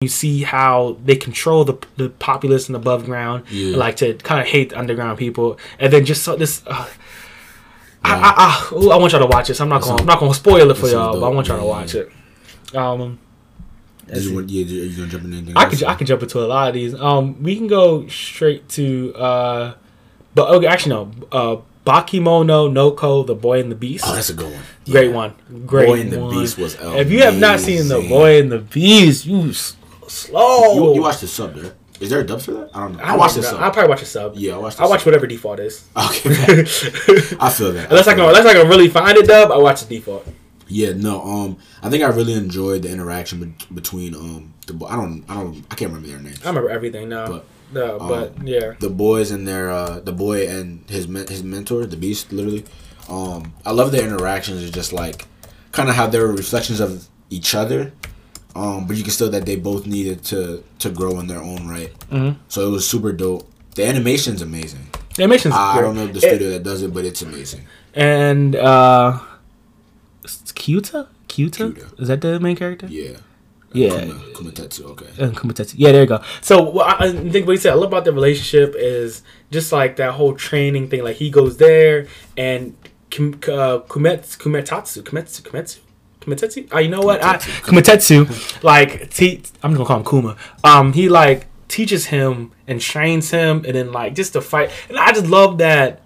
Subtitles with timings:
[0.00, 3.76] you see how they control the the populace and above ground, Yeah.
[3.76, 6.62] like to kind of hate the underground people, and then just so this.
[6.66, 6.86] Uh,
[8.04, 8.22] I, Wow.
[8.22, 9.60] I, I, ooh, I want y'all to watch this.
[9.60, 11.64] I'm not gonna I'm not gonna spoil it for y'all, but I want y'all to
[11.64, 12.12] watch it.
[12.76, 13.18] Um,
[14.14, 15.56] you, want- yeah, you gonna jump in anything?
[15.56, 16.94] I could I could jump into a lot of these.
[16.94, 19.74] Um, we can go straight to uh,
[20.32, 21.10] but okay, actually no.
[21.32, 24.04] Uh, Bakemono no Ko, the Boy and the Beast.
[24.06, 24.62] Oh, that's a good one.
[24.88, 25.16] Great Yeah.
[25.16, 25.34] one.
[25.66, 26.34] Great Boy and the one.
[26.34, 28.00] Beast was If you have not seen the.
[28.08, 29.52] Boy and the Beast, you
[30.08, 30.74] slow.
[30.74, 31.72] You, you watched the sub, right?
[32.00, 32.70] Is there a dub for that?
[32.74, 33.02] I don't know.
[33.02, 33.60] I, watch the sub.
[33.60, 34.36] I'll probably watch a sub.
[34.36, 34.76] yeah, I watched.
[34.78, 35.84] The I watch whatever default is.
[35.96, 36.30] Okay,
[37.40, 37.86] I feel that.
[37.90, 40.26] unless I can, unless I can really find it dub, I watch the default.
[40.68, 41.22] Yeah, no.
[41.22, 45.24] Um, I think I really enjoyed the interaction be- between um the bo- I don't
[45.28, 46.44] I don't I can't remember their names.
[46.44, 47.26] I remember everything now.
[47.26, 51.26] But, no, but um, yeah, the boys and their uh the boy and his men-
[51.26, 52.64] his mentor the beast literally
[53.10, 55.26] um i love their interactions it's just like
[55.72, 57.92] kind of how they were reflections of each other
[58.58, 61.62] um but you can still that they both needed to to grow in their own
[61.76, 62.36] right Mhm.
[62.48, 63.44] so it was super dope
[63.76, 64.84] the animation's amazing
[65.16, 65.82] the animation's i great.
[65.84, 67.62] don't know the It- studio that does it but it's amazing
[67.94, 69.18] and uh,
[70.24, 71.06] it's Kyuta.
[71.28, 72.00] Kyuta Kyuta.
[72.00, 72.86] is that the main character?
[72.90, 73.16] yeah
[73.72, 74.00] Yeah.
[74.00, 75.74] Kuma, Kumatetsu, okay And Kumatetsu.
[75.76, 76.20] Yeah, there you go.
[76.48, 79.10] So what I I think what you said I love about the relationship is
[79.56, 81.02] just like that whole training thing.
[81.08, 81.96] Like he goes there
[82.46, 82.60] and
[83.12, 85.76] Kim, uh, Kumetsu, Kumetatsu, Kumetsu, Kumetsu,
[86.20, 86.68] Kumetetsu.
[86.72, 87.22] Oh, you know what?
[87.22, 88.62] I, Kumetetsu.
[88.62, 90.36] like te- I'm gonna call him Kuma.
[90.64, 94.70] Um, he like teaches him and trains him, and then like just to fight.
[94.88, 96.02] And I just love that.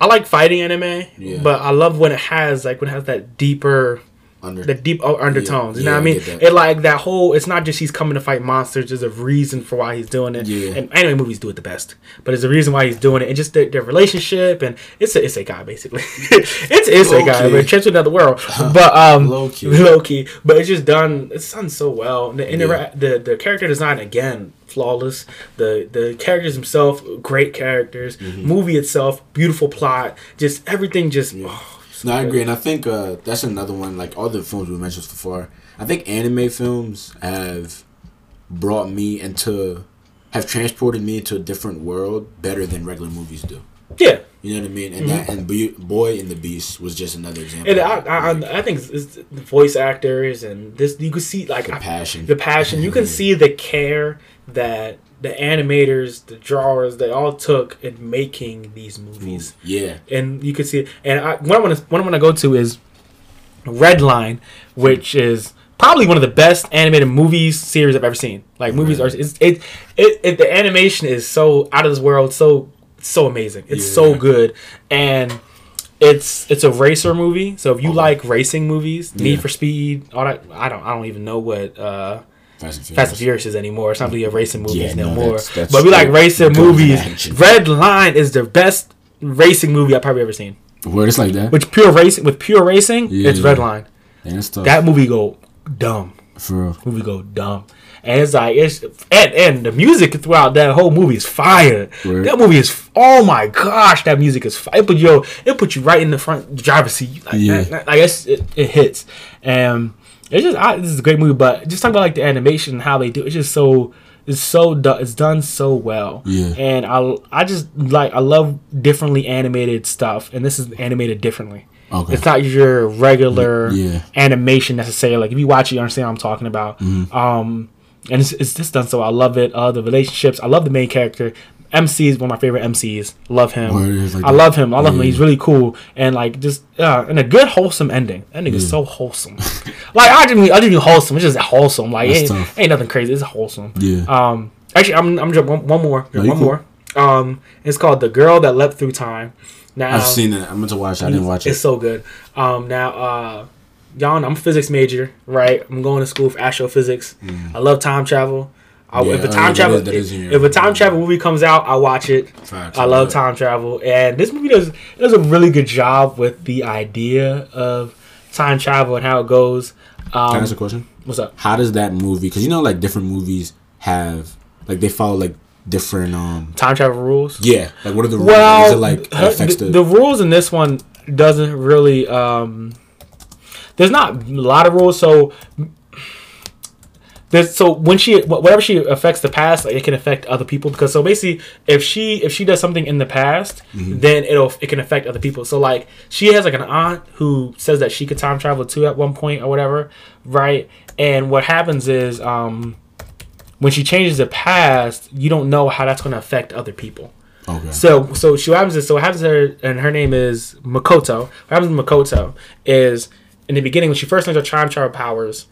[0.00, 1.40] I like fighting anime, Yeah.
[1.42, 4.00] but I love when it has like when it has that deeper
[4.42, 5.78] under the deep undertones.
[5.78, 6.24] you know yeah, what I I mean?
[6.24, 6.42] that.
[6.42, 7.32] It like that whole.
[7.32, 8.88] It's not just he's coming to fight monsters.
[8.90, 10.46] There's a reason for why he's doing it.
[10.46, 10.74] Yeah.
[10.74, 13.28] And anime movies do it the best, but there's a reason why he's doing it,
[13.28, 16.02] and just their, their relationship, and it's a it's a guy basically.
[16.30, 18.40] it's it's a guy, but it's to another world.
[18.58, 19.66] But um, Low key.
[19.68, 20.28] low key.
[20.44, 21.30] But it's just done.
[21.32, 22.32] It's done so well.
[22.32, 25.24] The intera- the the character design again flawless.
[25.56, 28.16] The the characters themselves great characters.
[28.18, 28.42] Mm-hmm.
[28.42, 30.16] Movie itself beautiful plot.
[30.36, 31.34] Just everything just.
[31.38, 33.96] oh, No, I agree, and I think uh, that's another one.
[33.96, 35.48] Like all the films we mentioned so far,
[35.78, 37.84] I think anime films have
[38.50, 39.84] brought me into,
[40.32, 43.62] have transported me into a different world better than regular movies do.
[43.98, 44.20] Yeah.
[44.42, 44.92] You know what I mean?
[44.92, 47.70] And that and Be- Boy and the Beast was just another example.
[47.72, 47.98] And I.
[47.98, 51.66] I, Like, I think it's, it's the voice actors and this you can see like
[51.66, 52.26] the I- passion.
[52.26, 52.82] the passion.
[52.82, 54.18] You can see the care
[54.48, 60.52] that the animators, the drawers, they all took in making these movies, Yeah, and you
[60.52, 60.80] can see.
[60.80, 60.88] It.
[61.04, 62.78] And I, what I want to what I want to go to is
[63.64, 64.40] Redline,
[64.74, 68.44] which is probably one of the best animated movies series I've ever seen.
[68.58, 69.62] Like movies are it's, it,
[69.96, 73.64] it it the animation is so out of this world, so so amazing.
[73.68, 74.54] It's so good,
[74.90, 75.40] and
[76.00, 77.56] it's it's a racer movie.
[77.56, 81.06] So if you like racing movies, Need for Speed, all that, I don't I don't
[81.06, 81.78] even know what.
[81.78, 82.22] uh
[82.58, 82.96] Fast and Furious.
[82.96, 83.90] Fast and Furious is anymore.
[83.92, 85.24] It's not really a racing movies Yeah, no, no, more.
[85.32, 87.30] that's- that's but we like racing movies.
[87.32, 90.56] Red Line is the best racing movie I've probably ever seen.
[90.84, 91.50] Where it's like that.
[91.52, 93.44] Which pure racing with pure racing, Yeah, it's yeah.
[93.48, 93.86] Red Line.
[94.24, 94.64] And that's tough.
[94.64, 95.36] That movie go
[95.78, 96.12] dumb.
[96.38, 96.76] for real.
[96.84, 97.64] Movie go dumb.
[98.02, 101.88] And it's like it's and, and the music throughout that whole movie is fire.
[102.04, 102.24] Word.
[102.26, 104.80] That movie is oh my gosh, that music is fire.
[104.80, 107.24] It put you it put you right in the front driver's seat.
[107.26, 107.62] Like, Yeah.
[107.62, 109.06] that, that- like it's, it, it hits.
[109.42, 109.92] And
[110.30, 112.74] it's just I, this is a great movie, but just talk about like the animation
[112.74, 113.22] and how they do.
[113.24, 113.94] It's just so
[114.26, 116.22] it's so do- it's done so well.
[116.26, 116.54] Yeah.
[116.58, 121.66] And I I just like I love differently animated stuff, and this is animated differently.
[121.92, 122.14] Okay.
[122.14, 124.02] It's not your regular Yeah.
[124.16, 125.18] animation necessarily.
[125.18, 126.78] Like if you watch it, you understand what I'm talking about.
[126.80, 127.16] Mm-hmm.
[127.16, 127.68] Um,
[128.10, 129.02] and it's, it's just done so.
[129.02, 129.52] I love it.
[129.52, 130.40] Uh, the relationships.
[130.40, 131.32] I love the main character.
[131.72, 133.14] MC is one of my favorite MCs.
[133.28, 133.74] Love him.
[133.74, 134.36] Like I that.
[134.36, 134.74] love him.
[134.74, 135.02] I love him.
[135.02, 138.24] He's really cool and like just uh, and a good wholesome ending.
[138.32, 139.36] That nigga's so wholesome.
[139.94, 141.16] like I didn't mean I didn't mean wholesome.
[141.16, 141.92] It's just wholesome.
[141.92, 143.12] Like ain't, ain't nothing crazy.
[143.12, 143.72] It's wholesome.
[143.78, 144.04] Yeah.
[144.08, 144.52] Um.
[144.74, 146.06] Actually, I'm I'm just one, one more.
[146.12, 146.46] No, one cool.
[146.46, 146.64] more.
[146.94, 147.40] Um.
[147.64, 149.32] It's called the girl that leapt through time.
[149.76, 150.50] Now I've seen it.
[150.50, 151.02] I meant to watch.
[151.02, 151.06] it.
[151.06, 151.50] I didn't watch it.
[151.50, 152.02] it's so good.
[152.34, 153.46] Um, now, uh,
[153.98, 155.62] y'all, know I'm a physics major, right?
[155.68, 157.14] I'm going to school for astrophysics.
[157.54, 158.50] I love time travel.
[158.90, 159.02] I.
[159.02, 161.66] Yeah, if a time travel, is- that is if a time travel movie comes out,
[161.66, 162.30] I watch it.
[162.46, 166.44] Facts, I love time travel, and this movie does does a really good job with
[166.44, 167.94] the idea of
[168.32, 169.72] time travel and how it goes.
[170.12, 170.86] Can I Um, ask a question?
[171.04, 171.32] what's up?
[171.36, 172.28] How does that movie?
[172.28, 174.36] Because you know, like different movies have,
[174.68, 175.34] like they follow like
[175.68, 176.14] different.
[176.14, 177.40] um Time travel rules.
[177.40, 178.28] Yeah, like what are the rules?
[178.28, 180.78] Well, it like her- the, the, the rules in this one
[181.12, 182.06] doesn't really.
[182.06, 182.72] Um,
[183.76, 185.32] there's not a lot of rules, so
[187.30, 190.70] there's so when she whatever she affects the past, like it can affect other people
[190.70, 193.98] because so basically if she if she does something in the past, Mm-hmm.
[193.98, 195.44] then it'll it can affect other people.
[195.44, 198.86] So like she has like an aunt who says that she could time travel too
[198.86, 199.90] at one point or whatever,
[200.24, 200.68] right?
[200.98, 202.76] And what happens is um
[203.58, 207.12] when she changes the past, you don't know how that's going to affect other people.
[207.48, 207.72] Okay.
[207.72, 210.54] So so she what happens is so what happens to her and her name is
[210.62, 211.22] Makoto.
[211.22, 212.34] What happens to Makoto
[212.64, 213.08] is
[213.48, 215.46] in the beginning when she first learned her time travel powers,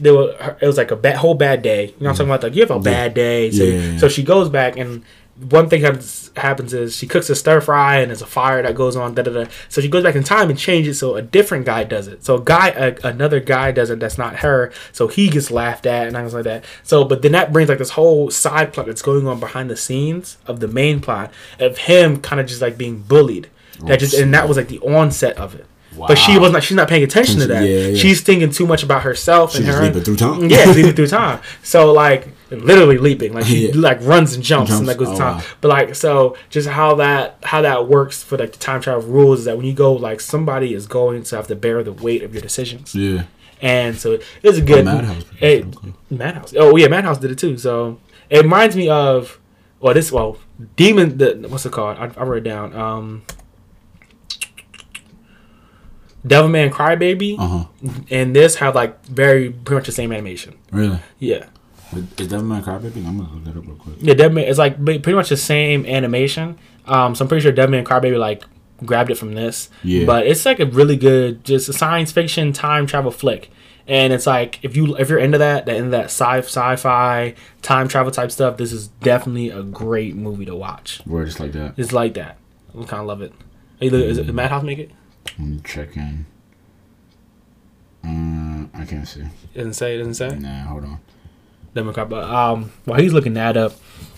[0.00, 1.86] there was it was like a bad, whole bad day.
[1.86, 2.42] You know what I'm talking about?
[2.42, 3.50] Like you have a bad day.
[3.50, 3.98] So, yeah.
[3.98, 5.04] so she goes back and
[5.48, 8.74] one thing happens, happens is she cooks a stir fry and there's a fire that
[8.74, 9.14] goes on.
[9.14, 9.50] Da, da, da.
[9.68, 12.24] So she goes back in time and changes so a different guy does it.
[12.24, 14.70] So a guy, a, another guy does it that's not her.
[14.92, 16.64] So he gets laughed at and things like that.
[16.82, 19.76] So but then that brings like this whole side plot that's going on behind the
[19.76, 23.48] scenes of the main plot of him kind of just like being bullied.
[23.84, 25.66] That just and that was like the onset of it.
[26.08, 26.62] But she was not.
[26.62, 27.62] She's not paying attention to that.
[27.66, 27.96] Yeah, yeah.
[27.96, 29.82] She's thinking too much about herself and She's her.
[29.82, 30.48] leaping through time.
[30.50, 31.40] Yeah, leaping through time.
[31.62, 33.72] So like literally leaping, like she Yeah.
[33.76, 34.88] like runs and jumps, and Jumps.
[34.88, 35.36] like goes Oh, time.
[35.38, 35.42] wow.
[35.60, 39.40] But like so, just how that how that works for like the time travel rules
[39.40, 42.22] is that when you go like somebody is going to have to bear the weight
[42.22, 43.24] of your decisions, Yeah.
[43.62, 45.24] and so it's a good Madhouse.
[45.40, 45.66] It,
[46.10, 46.52] Madhouse.
[46.56, 47.56] Oh yeah, Madhouse did it too.
[47.58, 47.98] So
[48.28, 49.38] it reminds me of
[49.80, 50.38] well this well
[50.76, 51.18] Demon.
[51.18, 51.98] The what's it called?
[51.98, 52.74] I, I wrote it down.
[52.74, 53.22] Um,
[56.26, 57.64] Devilman Crybaby Uh huh.
[58.10, 60.54] and this have like very pretty much the same animation.
[60.70, 60.98] Really?
[61.18, 61.46] Yeah.
[61.92, 63.06] Is Devilman Crybaby?
[63.06, 63.96] I'm gonna look that up real quick.
[64.00, 66.58] Yeah, Devilman it's like pretty much the same animation.
[66.86, 68.44] Um, so I'm pretty sure Devilman Crybaby like
[68.84, 69.70] grabbed it from this.
[69.82, 70.04] Yeah.
[70.06, 73.50] But it's like a really good, just a science fiction time travel flick.
[73.88, 77.88] And it's like if you if you're into that, that into that sci sci-fi time
[77.88, 81.00] travel type stuff, this is definitely a great movie to watch.
[81.06, 81.74] Word just like that.
[81.76, 82.36] It's like that.
[82.78, 83.32] I kind of love it.
[83.80, 84.90] Hey, look, Is it did Madhouse make it?
[85.38, 86.26] Let me check in.
[88.02, 89.20] Um, I can't see.
[89.20, 89.94] It doesn't say.
[89.94, 90.36] It doesn't say.
[90.38, 90.98] Nah, hold on.
[91.74, 93.72] Democrat, But um, while he's looking that up,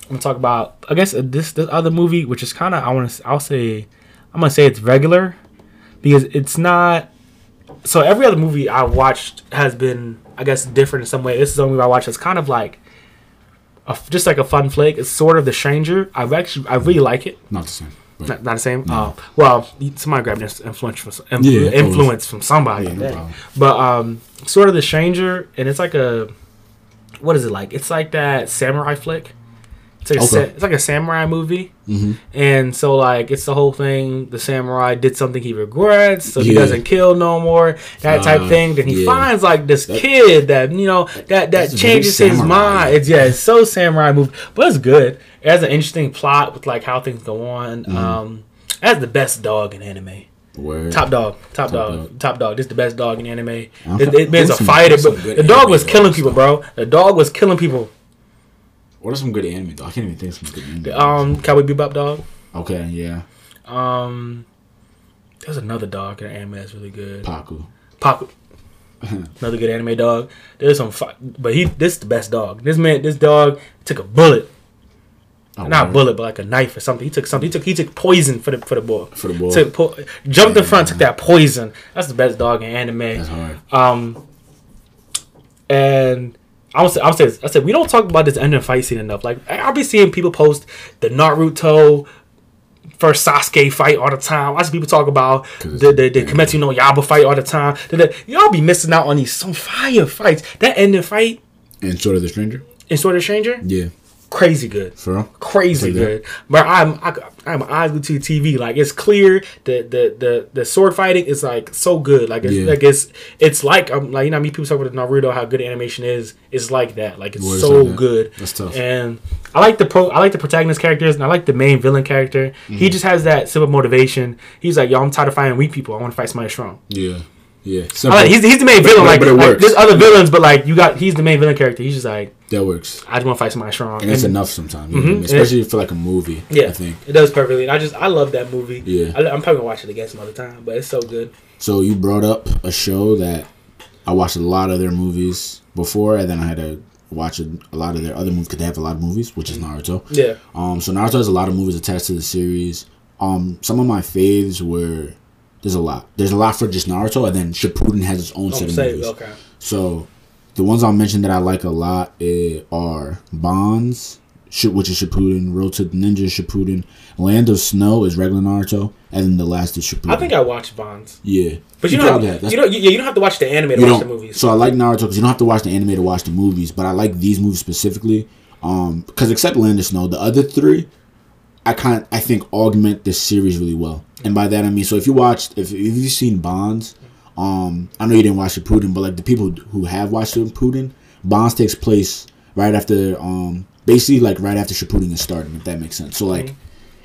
[0.05, 2.83] I'm gonna talk about I guess uh, this this other movie, which is kind of
[2.83, 3.87] I want to I'll say
[4.33, 5.37] I'm gonna say it's regular
[6.01, 7.11] because it's not.
[7.85, 11.37] So every other movie I watched has been I guess different in some way.
[11.37, 12.79] This is the only movie I watched that's kind of like.
[13.87, 14.97] A, just like a fun flick.
[14.97, 16.09] It's Sword of the Stranger.
[16.15, 17.37] I actually, I really like it.
[17.51, 17.89] Not the same.
[18.23, 18.85] But Not, not the same.
[18.89, 22.87] Oh, well, somebody grabbed this influence from influ- Yeah, influence from somebody.
[22.89, 26.29] Yeah, no But um, Sword of the Stranger, and it's like a
[27.21, 27.73] what is it like?
[27.73, 29.33] It's like that samurai flick.
[30.11, 32.17] It's like, a, it's like a samurai movie, Mhm.
[32.35, 34.31] and so like it's the whole thing.
[34.31, 37.77] The samurai did something he regrets, so he doesn't kill no more.
[38.01, 38.75] That type Uh, thing.
[38.75, 39.07] Then he yeah.
[39.07, 42.95] finds like this That- kid that you know that that changes his mind.
[42.95, 45.19] It's yeah, it's so samurai movie, but it's good.
[45.43, 47.85] It has an interesting plot with like how things go on.
[47.85, 47.97] Mm-hmm.
[47.97, 48.45] Um,
[48.83, 50.25] it has the best dog in anime.
[50.57, 50.93] Word.
[50.93, 52.19] Top dog, top, Top dog, dog.
[52.19, 52.57] top dog.
[52.59, 53.49] This is the best dog in anime.
[53.49, 54.05] It, Okay.
[54.25, 56.59] it, it's a fighter, but the dog was killing people, though?
[56.59, 56.65] bro.
[56.75, 57.89] The dog was killing people.
[59.03, 59.85] What are some good anime though?
[59.85, 61.01] I can't even think of some good anime.
[61.01, 62.23] Um, Cowboy Bebop dog.
[62.55, 63.23] okay, yeah.
[63.67, 64.45] Um,
[65.41, 67.25] there's another dog in anime that's really good.
[67.25, 67.65] Paku.
[68.01, 68.31] Pop,
[69.03, 70.31] another good anime dog.
[70.59, 72.63] There's some, fi- but he this is the best dog.
[72.63, 74.49] This man, this dog took a bullet,
[75.59, 75.93] Oh, not a word.
[75.93, 77.05] bullet, but like a knife or something.
[77.05, 77.47] He took something.
[77.49, 79.05] He took he took poison for the for the boy.
[79.07, 79.51] For the boy.
[79.53, 79.97] Took po-
[80.29, 81.73] jumped in front, took that poison.
[81.95, 82.99] That's the best dog in anime.
[82.99, 83.59] That's hard.
[83.73, 84.27] Um,
[85.69, 86.37] and
[86.75, 89.25] I was I was I said we don't talk about this ending fight scene enough.
[89.25, 90.67] Like I- I'll be seeing people post
[91.01, 92.07] the Naruto
[92.99, 94.57] first Sasuke fight all the time.
[94.57, 97.77] I see people talk about the the, the Kimetsu no Yaiba fight all the time.
[97.89, 100.43] The- the- y'all be missing out on these some fire fights.
[100.61, 101.41] That ending fight
[101.83, 102.63] And Sword of the Stranger.
[102.91, 103.87] And Sword of the Stranger, Yeah.
[104.33, 105.23] Crazy good For real.
[105.41, 106.25] crazy good.
[106.49, 107.15] But I'm I,
[107.47, 108.59] I'm eyes glued to the TV.
[108.59, 112.29] Like it's clear the the the the sword fighting is like so good.
[112.31, 112.67] Like it's Yeah.
[112.67, 115.45] like it's it's like um like you know how many people talk about Naruto how
[115.45, 116.35] good animation is.
[116.51, 117.19] It's like that.
[117.19, 117.97] Like it's so like that.
[117.97, 118.33] good.
[118.39, 118.75] That's tough.
[118.77, 119.19] And
[119.55, 120.09] I like the pro.
[120.09, 122.49] I like the protagonist characters, and I like the main villain character.
[122.51, 122.77] Mm-hmm.
[122.79, 124.39] He just has that simple motivation.
[124.61, 125.95] He's like, yo, I'm tired of fighting weak people.
[125.95, 126.79] I want to fight somebody strong.
[126.89, 127.19] Yeah.
[127.65, 127.83] Yeah.
[128.05, 129.05] Like, he's, he's the main villain.
[129.05, 129.61] But- like, but it like, works.
[129.63, 131.83] there's other villains, but like you got he's the main villain character.
[131.83, 133.05] He's just like, that works.
[133.09, 134.03] I just want to fight somebody strong.
[134.03, 134.93] And it's enough sometimes.
[134.95, 135.25] Mhm.
[135.25, 136.43] Especially for like a movie.
[136.51, 136.97] Yeah, I think.
[137.07, 137.63] it does perfectly.
[137.65, 138.83] And I just I love that movie.
[138.85, 139.13] Yeah.
[139.15, 141.33] I, am probably gonna watch it again some other time, but it's so good.
[141.59, 143.47] So you brought up a show that
[144.07, 147.49] I watched a lot of their movies before, and then I had to watch a,
[147.73, 149.59] a lot of their other movies because they have a lot of movies, which is
[149.59, 150.03] Naruto.
[150.11, 152.87] Yeah, Um, so Naruto has a lot of movies attached to the series.
[153.21, 155.13] Um, some of my faves were
[155.63, 156.07] there's a lot.
[156.17, 158.77] There's a lot for just Naruto, and then Shippuden has its own I'm set of
[158.77, 159.07] movies.
[159.07, 159.33] okay.
[159.59, 160.07] So
[160.55, 165.01] the ones I'll mention that I like a lot eh, are Bonds, Sh- which is
[165.01, 166.85] Shippuden, Road to the Ninja Shippuden,
[167.17, 170.13] Land of Snow is regular Naruto, and then the last is Shippuden.
[170.13, 172.23] I think I watched Bonds, yeah, but you, don't.
[172.23, 172.73] Have, you don't.
[172.73, 174.39] You, you don't have to watch the anime to you watch the don't- movies.
[174.41, 176.31] So I like Naruto because you don't have to watch the anime to watch the
[176.33, 178.29] movies, but I like these movies specifically.
[178.63, 180.89] Um, because except Land of Snow, the other three,
[181.67, 184.05] I kind I think augment this series really well.
[184.25, 186.95] And by that I mean, so if you watched, if, if you've seen Bonds,
[187.37, 190.93] um, I know you didn't watch Shippuden, but like the people who have watched Shippuden,
[191.25, 195.81] Bonds takes place right after um basically like right after Shippuden is starting, if that
[195.81, 196.19] makes sense.
[196.19, 196.55] So like,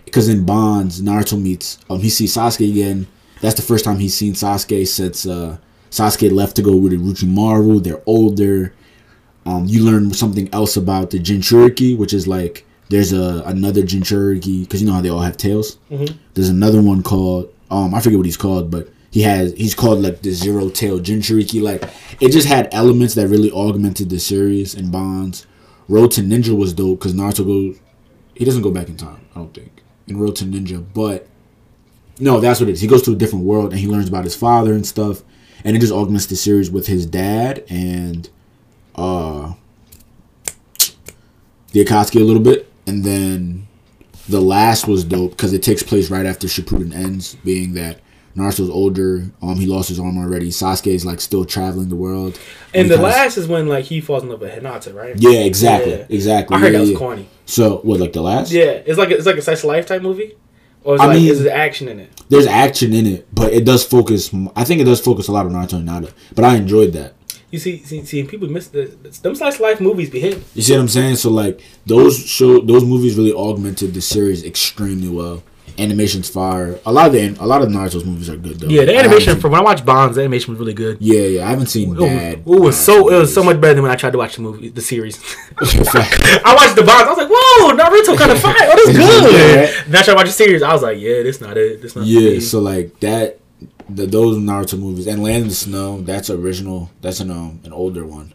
[0.05, 3.07] because in Bonds, Naruto meets um he sees Sasuke again.
[3.41, 5.57] That's the first time he's seen Sasuke since uh
[5.91, 7.83] Sasuke left to go with Orochimaru.
[7.83, 8.73] They're older.
[9.45, 14.61] Um, you learn something else about the Jinchuriki, which is like there's a another Jinchuriki
[14.61, 15.77] because you know how they all have tails.
[15.91, 16.15] Mhm.
[16.33, 20.01] There's another one called um I forget what he's called, but he has he's called
[20.01, 21.61] like the Zero Tail Jinchuriki.
[21.61, 21.83] Like
[22.19, 25.45] it just had elements that really augmented the series and bonds.
[25.89, 27.79] Road to Ninja was dope because Naruto goes
[28.35, 31.27] he doesn't go back in time, I don't think, in Road to Ninja, but
[32.19, 32.81] no, that's what it is.
[32.81, 35.23] He goes to a different world and he learns about his father and stuff,
[35.63, 38.29] and it just augments the series with his dad and
[38.95, 39.53] uh
[41.71, 43.67] the Akatsuki a little bit, and then
[44.29, 47.99] the last was dope because it takes place right after Shippuden ends, being that
[48.35, 50.49] Naruto's older, um, he lost his arm already.
[50.49, 52.39] Sasuke is like still traveling the world,
[52.73, 55.15] And he the last is when like he falls in love with Hinata, right?
[55.17, 56.05] yeah, exactly, Yeah.
[56.09, 56.55] exactly.
[56.55, 56.97] I heard yeah, that was yeah.
[56.97, 57.27] corny.
[57.45, 58.51] So what, like the last?
[58.51, 60.35] Yeah, it's like it's like a slice of life type movie,
[60.83, 62.11] or is I like mean- is there action in it?
[62.29, 64.29] There's action in it, but it does focus.
[64.55, 67.13] I think it does focus a lot on Naruto and Hinata, but I enjoyed that.
[67.57, 68.85] You see, see, see people miss the
[69.23, 70.43] them slice of life movies be hitting.
[70.53, 71.15] You see what I'm saying?
[71.15, 75.41] So like those show those movies really augmented the series extremely well.
[75.79, 76.79] Animation's fire.
[76.85, 78.67] A lot of the a lot of Naruto's movies are good though.
[78.67, 80.97] Yeah, the animation seen- from when I watched Bonds, the animation was really good.
[80.99, 82.33] yeah, yeah, I haven't seen It bad.
[82.39, 84.41] it was so it was so much better than when I tried to watch the
[84.43, 85.17] movie, the series.
[85.59, 88.55] I watched the Bonds, I was like, whoa, Naruto kind of fire.
[88.59, 89.33] Oh, that's good.
[89.33, 89.83] Yeah.
[89.87, 91.81] Then I tried to watch the series, I was like, yeah, this not it.
[91.81, 93.39] This not yeah, so like that,
[93.89, 96.01] the those Naruto movies and Land in the Snow.
[96.01, 96.89] That's original.
[97.01, 98.33] That's an um an older one,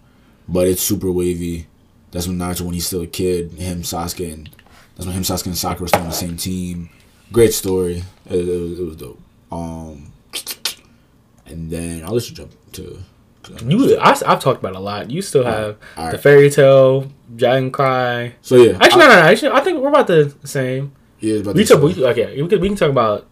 [0.49, 1.66] but it's super wavy.
[2.11, 3.52] That's when Naruto when he's still a kid.
[3.52, 4.50] Him Sasuke and
[4.97, 6.90] that's when him Sasuke and Sakura still on the same team.
[7.32, 8.04] Great story.
[8.28, 9.21] It, it, was, it was dope.
[9.50, 10.12] Um,
[11.47, 12.99] and then I'll let you jump to.
[13.66, 15.11] You, I, have talked about a lot.
[15.11, 18.35] You still have All the fairy tale, Dragon Cry.
[18.40, 19.28] So yeah, Actually, I, no, no, no.
[19.28, 20.92] Actually, I think we're about the same.
[21.18, 21.80] yeah, about We the talk.
[21.90, 22.02] same.
[22.02, 23.26] We, okay, we can, we can talk about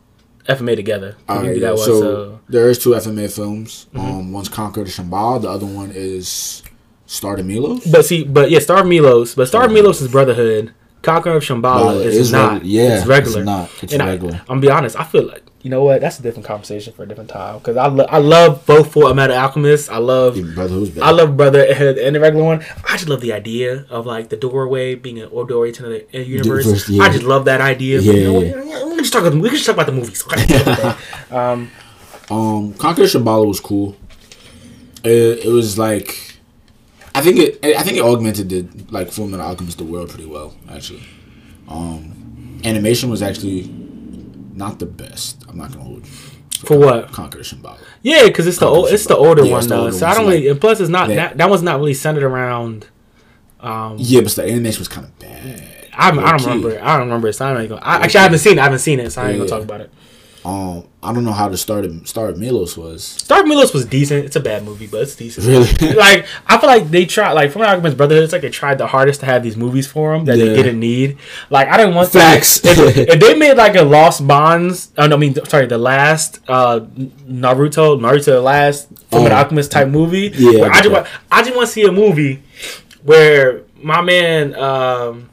[0.49, 1.16] FMA together.
[1.28, 1.68] All right, yeah.
[1.70, 1.78] one.
[1.78, 2.52] so, So, Mm-hmm.
[2.52, 3.87] there is two FMA films.
[3.94, 5.42] Um, one's Conquer the Shambhala.
[5.42, 6.62] The other one is
[7.06, 7.85] Star to Milos.
[7.87, 9.35] but see, but yeah, Star of Milos.
[9.35, 10.73] But Star of Milos is Brotherhood.
[11.02, 12.64] Conqueror of Shambhala Well, is, it's not.
[12.64, 13.38] yeah, it's regular.
[13.40, 13.70] it's not.
[13.82, 14.35] It's and regular.
[14.35, 14.97] I, I'm gonna be honest.
[15.00, 16.00] I feel like you know what?
[16.00, 17.58] That's a different conversation for a different time.
[17.58, 19.90] Because I lo- I love both Full Metal Alchemist.
[19.90, 21.04] I love Brotherhood's better.
[21.06, 22.64] I love brother and the regular one.
[22.88, 26.04] I just love the idea of like the doorway being an or doorway to another
[26.18, 26.64] universe.
[26.64, 27.02] Universe, yeah.
[27.02, 28.00] I just love that idea.
[28.00, 28.84] Yeah, you know, yeah.
[28.84, 29.24] we can just talk.
[29.24, 30.24] about- We can just talk about the movies.
[31.30, 31.70] um,
[32.30, 33.96] Um, Conquer Shambhala was cool.
[35.02, 36.36] It, it was like,
[37.14, 37.58] I think it.
[37.76, 41.02] I think it augmented the like Full Metal Alchemist the world pretty well actually.
[41.68, 43.62] Um, animation was actually
[44.60, 45.42] not the best.
[45.48, 46.12] I'm not gonna hold you.
[46.64, 47.10] for what?
[47.10, 47.78] Conquer Shambhala.
[48.02, 49.80] Yeah, because it's the Conquer old, it's the older Yeah, one it's though.
[49.80, 50.46] older So one, I don't really.
[50.48, 52.86] And plus, it's not that- that, that one's not really centered around.
[53.60, 55.88] Um, Yeah, but the animation was kind of bad.
[55.92, 56.44] I, I don't low-key.
[56.46, 56.80] remember.
[56.82, 57.32] I don't remember.
[57.32, 58.60] So I ain't gonna, I, actually, I haven't seen it.
[58.60, 59.38] I haven't seen it, so I ain't Yeah.
[59.38, 59.90] gonna talk about it.
[60.42, 63.04] Um, I don't know how the start of start of Milos was.
[63.04, 64.25] Star of Milos was decent.
[64.25, 65.47] It's a bad movie, but it's decent.
[65.47, 65.94] Really?
[65.94, 68.25] like I feel like they tried like from Argument's Brotherhood.
[68.25, 70.47] It's like they tried the hardest to have these movies for them that Yeah.
[70.47, 71.18] they didn't need.
[71.50, 72.64] Like I didn't want Facts.
[72.64, 76.40] if, if they made like a Lost Bonds, oh no, I mean sorry, the last
[76.49, 79.37] uh Naruto, Naruto the last from an Oh.
[79.37, 80.32] Alchemist type movie.
[80.35, 82.42] Yeah, I I just want, I just want to see a movie
[83.02, 85.29] where my man um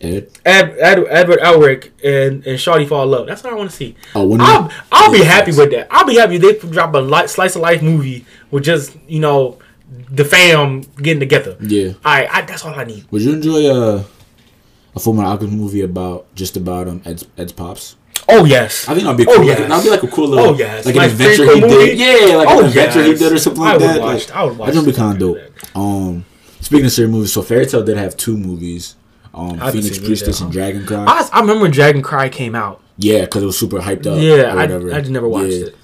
[0.00, 0.28] Ed?
[0.44, 3.26] Ed, Ed, Edward Elric and and Shawty fall in love.
[3.26, 3.96] That's what I want to see.
[4.14, 5.86] Oh, I'll, I'll be happy with that.
[5.90, 9.20] I'll be happy if they drop a light, slice of life movie with just you
[9.20, 9.58] know
[10.10, 11.56] the fam getting together.
[11.60, 11.92] Yeah.
[12.04, 13.06] I, I that's all I need.
[13.10, 13.96] Would you enjoy a
[14.96, 17.96] a Metal Alchemist movie about just about um Ed's, Ed's pops?
[18.28, 18.88] Oh yes.
[18.88, 19.44] I think that'd be Oh, cool.
[19.44, 19.58] yes.
[19.68, 20.86] That'd be like a cool little, Oh, yes.
[20.86, 21.74] like an Like adventure he movie?
[21.96, 21.98] did.
[21.98, 23.18] Yeah, like Oh, an adventure yes.
[23.20, 24.00] he did or something I like would that.
[24.00, 25.76] watch- like, I would watch That'd be kind of dope.
[25.76, 26.24] Um,
[26.60, 28.96] speaking of scary movies, so Fairy Tail did have two movies.
[29.34, 31.04] Um, haven't Phoenix Priestess and Dragon Cry.
[31.04, 32.80] I, I remember when Dragon Cry came out.
[32.98, 34.20] yeah, because it was super hyped up.
[34.22, 34.94] Yeah, or I, whatever.
[34.94, 35.66] I just never watched Yeah.
[35.66, 35.76] it.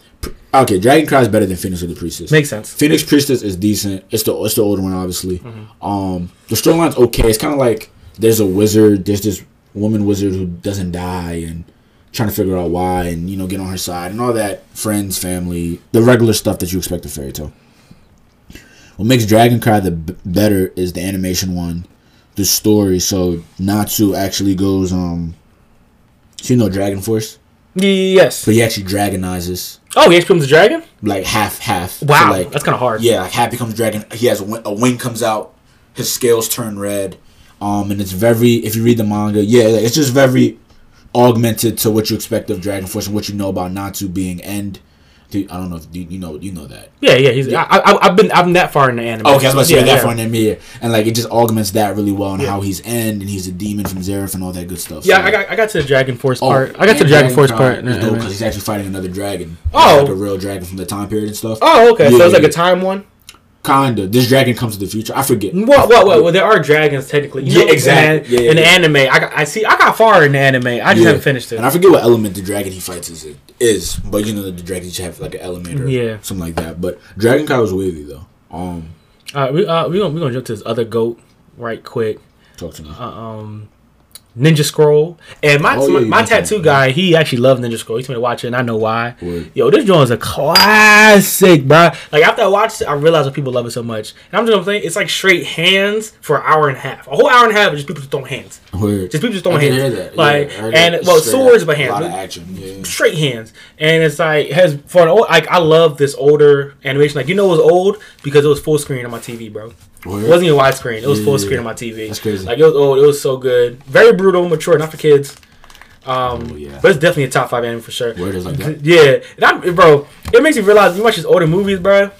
[0.52, 2.30] Okay, Dragon Cry is better than Phoenix of the Priestess.
[2.30, 2.72] Makes sense.
[2.72, 4.04] Phoenix Priestess is decent.
[4.10, 5.38] It's the it's the older one, obviously.
[5.38, 5.84] Mm-hmm.
[5.84, 7.28] Um, the storyline's okay.
[7.28, 9.04] It's kind of like there's a wizard.
[9.04, 11.64] There's this woman wizard who doesn't die and
[12.12, 14.64] trying to figure out why and you know get on her side and all that.
[14.76, 17.52] Friends, family, the regular stuff that you expect of Fairy Tail.
[18.96, 21.86] What makes Dragon Cry the b- better is the animation one,
[22.40, 22.98] the story.
[22.98, 25.34] So Natsu actually goes um.
[26.42, 27.38] So you know Dragon Force,
[27.74, 28.44] Yes.
[28.46, 30.82] but he actually dragonizes Oh, he actually becomes a dragon.
[31.02, 32.02] like half half.
[32.02, 33.02] Wow, So, like that's kind of hard.
[33.02, 34.04] yeah, like half becomes dragon.
[34.12, 35.54] He has a, wing, a wing comes out.
[35.94, 37.18] His scales turn red.
[37.60, 38.54] Um, and it's very.
[38.64, 40.58] If you read the manga, yeah, it's just very
[41.14, 44.40] augmented to what you expect of Dragon Force and what you know about Natsu being
[44.40, 44.80] end.
[45.34, 46.90] I don't know if you, you know you know that.
[47.00, 47.30] Yeah, yeah.
[47.30, 47.52] He's.
[47.52, 48.30] I, I, I've been.
[48.32, 49.26] I'm that far in the anime.
[49.26, 50.00] Okay, I was about to say yeah, that yeah.
[50.02, 50.54] for an yeah.
[50.80, 52.50] and like it just augments that really well and Yeah.
[52.50, 55.06] how he's end and he's a demon from Zeref and all that good stuff.
[55.06, 55.50] Yeah, So- I got.
[55.50, 56.76] I got to the Dragon Force Oh, part.
[56.78, 57.78] I got to the and Dragon Force part.
[57.78, 59.56] in dope because he's actually fighting another dragon.
[59.72, 60.00] Oh.
[60.02, 61.58] like a real dragon from the time period and stuff.
[61.62, 62.10] Oh, okay.
[62.10, 62.48] so it's like yeah.
[62.48, 63.04] a time one.
[63.62, 64.06] Kinda.
[64.06, 65.12] This dragon comes to the future.
[65.14, 65.52] I forget.
[65.54, 67.44] Well, well, well, well, there are dragons technically.
[67.44, 68.36] You Yeah, know, exactly.
[68.36, 68.68] In, Yeah, in the yeah.
[68.68, 70.66] anime, I got, I see, I got far in the anime.
[70.66, 71.06] I just Yeah.
[71.08, 71.56] haven't finished it.
[71.56, 73.26] And I forget what element the dragon he fights is.
[73.60, 76.18] Is but you know the dragons have like an element or Yeah.
[76.22, 76.80] something like that.
[76.80, 78.26] But Dragon Cry was wavy though.
[78.50, 78.90] Um,
[79.34, 81.20] All right, we uh, we gonna we gonna jump to this other goat
[81.58, 82.18] right quick.
[82.56, 82.90] talk to me.
[82.98, 83.68] Uh, um,
[84.38, 86.64] Ninja Scroll and my Oh, yeah, my, my tattoo that.
[86.64, 86.90] guy.
[86.90, 87.98] He actually loves Ninja Scroll.
[87.98, 89.14] He told me to watch it, and I know why.
[89.20, 89.50] Word.
[89.54, 91.90] Yo, this joint is a classic, bro.
[92.12, 94.12] Like after I watched it, I realized why people love it so much.
[94.30, 97.06] And I'm just gonna say, it's like straight hands for an hour and a half.
[97.06, 98.60] A whole hour and a half just people just throwing hands.
[98.72, 99.10] Word.
[99.10, 100.16] Just people just throwing hands.
[100.16, 101.04] Like Yeah, and that.
[101.04, 102.24] well, Straight swords but A lot of hands.
[102.38, 102.46] action.
[102.56, 102.82] Yeah.
[102.84, 107.16] Straight hands, and it's like has for an old like I love this older animation.
[107.16, 109.72] Like you know, it was old because it was full screen on my TV, bro.
[110.04, 110.24] Word.
[110.24, 111.02] It wasn't even widescreen.
[111.02, 112.06] It was Yeah, full screen on my TV.
[112.08, 112.46] That's crazy.
[112.46, 112.98] Like it was old.
[112.98, 113.82] It was so good.
[113.84, 115.36] Very brutal, mature, not for kids.
[116.06, 116.78] Um, Oh, yeah.
[116.80, 118.14] but it's definitely a top five anime for sure.
[118.14, 118.80] Word is like that.
[118.80, 120.06] Yeah, and I'm, bro.
[120.32, 122.10] It makes me realize you watch these older movies, bro.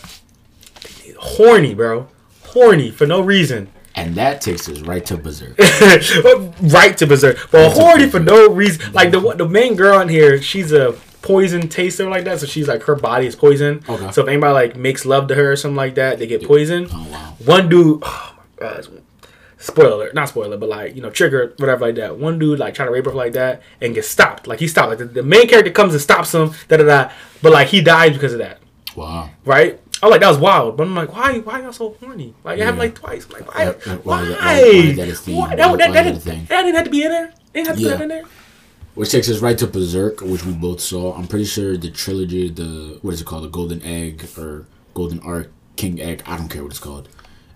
[1.19, 2.09] Horny, bro.
[2.45, 3.69] Horny for no reason.
[3.95, 5.59] And that takes us right to Berserk.
[6.63, 8.93] right to berserk, but Right horny for no reason.
[8.93, 12.41] Like the the main girl in here, she's a poison taster like that.
[12.41, 13.83] So she's like her body is poison.
[13.89, 14.11] Okay.
[14.12, 16.89] So if anybody like makes love to her or something like that, they get poisoned.
[16.93, 17.37] Oh wow.
[17.45, 18.87] One dude, oh my god,
[19.59, 22.17] spoiler, not spoiler, but like you know, trigger whatever like that.
[22.19, 24.47] One dude like trying to rape her like that and gets stopped.
[24.47, 24.89] Like he stopped.
[24.91, 26.53] Like the, the main character comes and stops him.
[26.69, 27.12] Da da da.
[27.43, 28.59] But like he dies because of that.
[28.97, 29.31] Wow.
[29.45, 29.79] Right.
[30.03, 31.39] I was like that was wild, but I'm like, why?
[31.41, 32.33] Why y'all so horny?
[32.43, 33.27] Like it happened like twice.
[33.27, 33.62] I'm like why?
[33.65, 33.83] Yeah, Why?
[33.87, 34.23] yeah, Why?
[34.23, 35.37] why why- why is that a theme?
[35.37, 36.45] Why- Why- That, why that, is that, that a didn't- thing?
[36.47, 37.33] that didn't have to be in there.
[37.53, 37.89] Didn't have to Yeah.
[37.91, 38.25] put that in there.
[38.95, 41.15] Which takes us right to Berserk, which we both saw.
[41.15, 45.21] I'm pretty sure the trilogy, the what is it called, the Golden Egg or Golden
[45.21, 46.23] Arc, King Egg.
[46.27, 47.09] I don't care what it's called.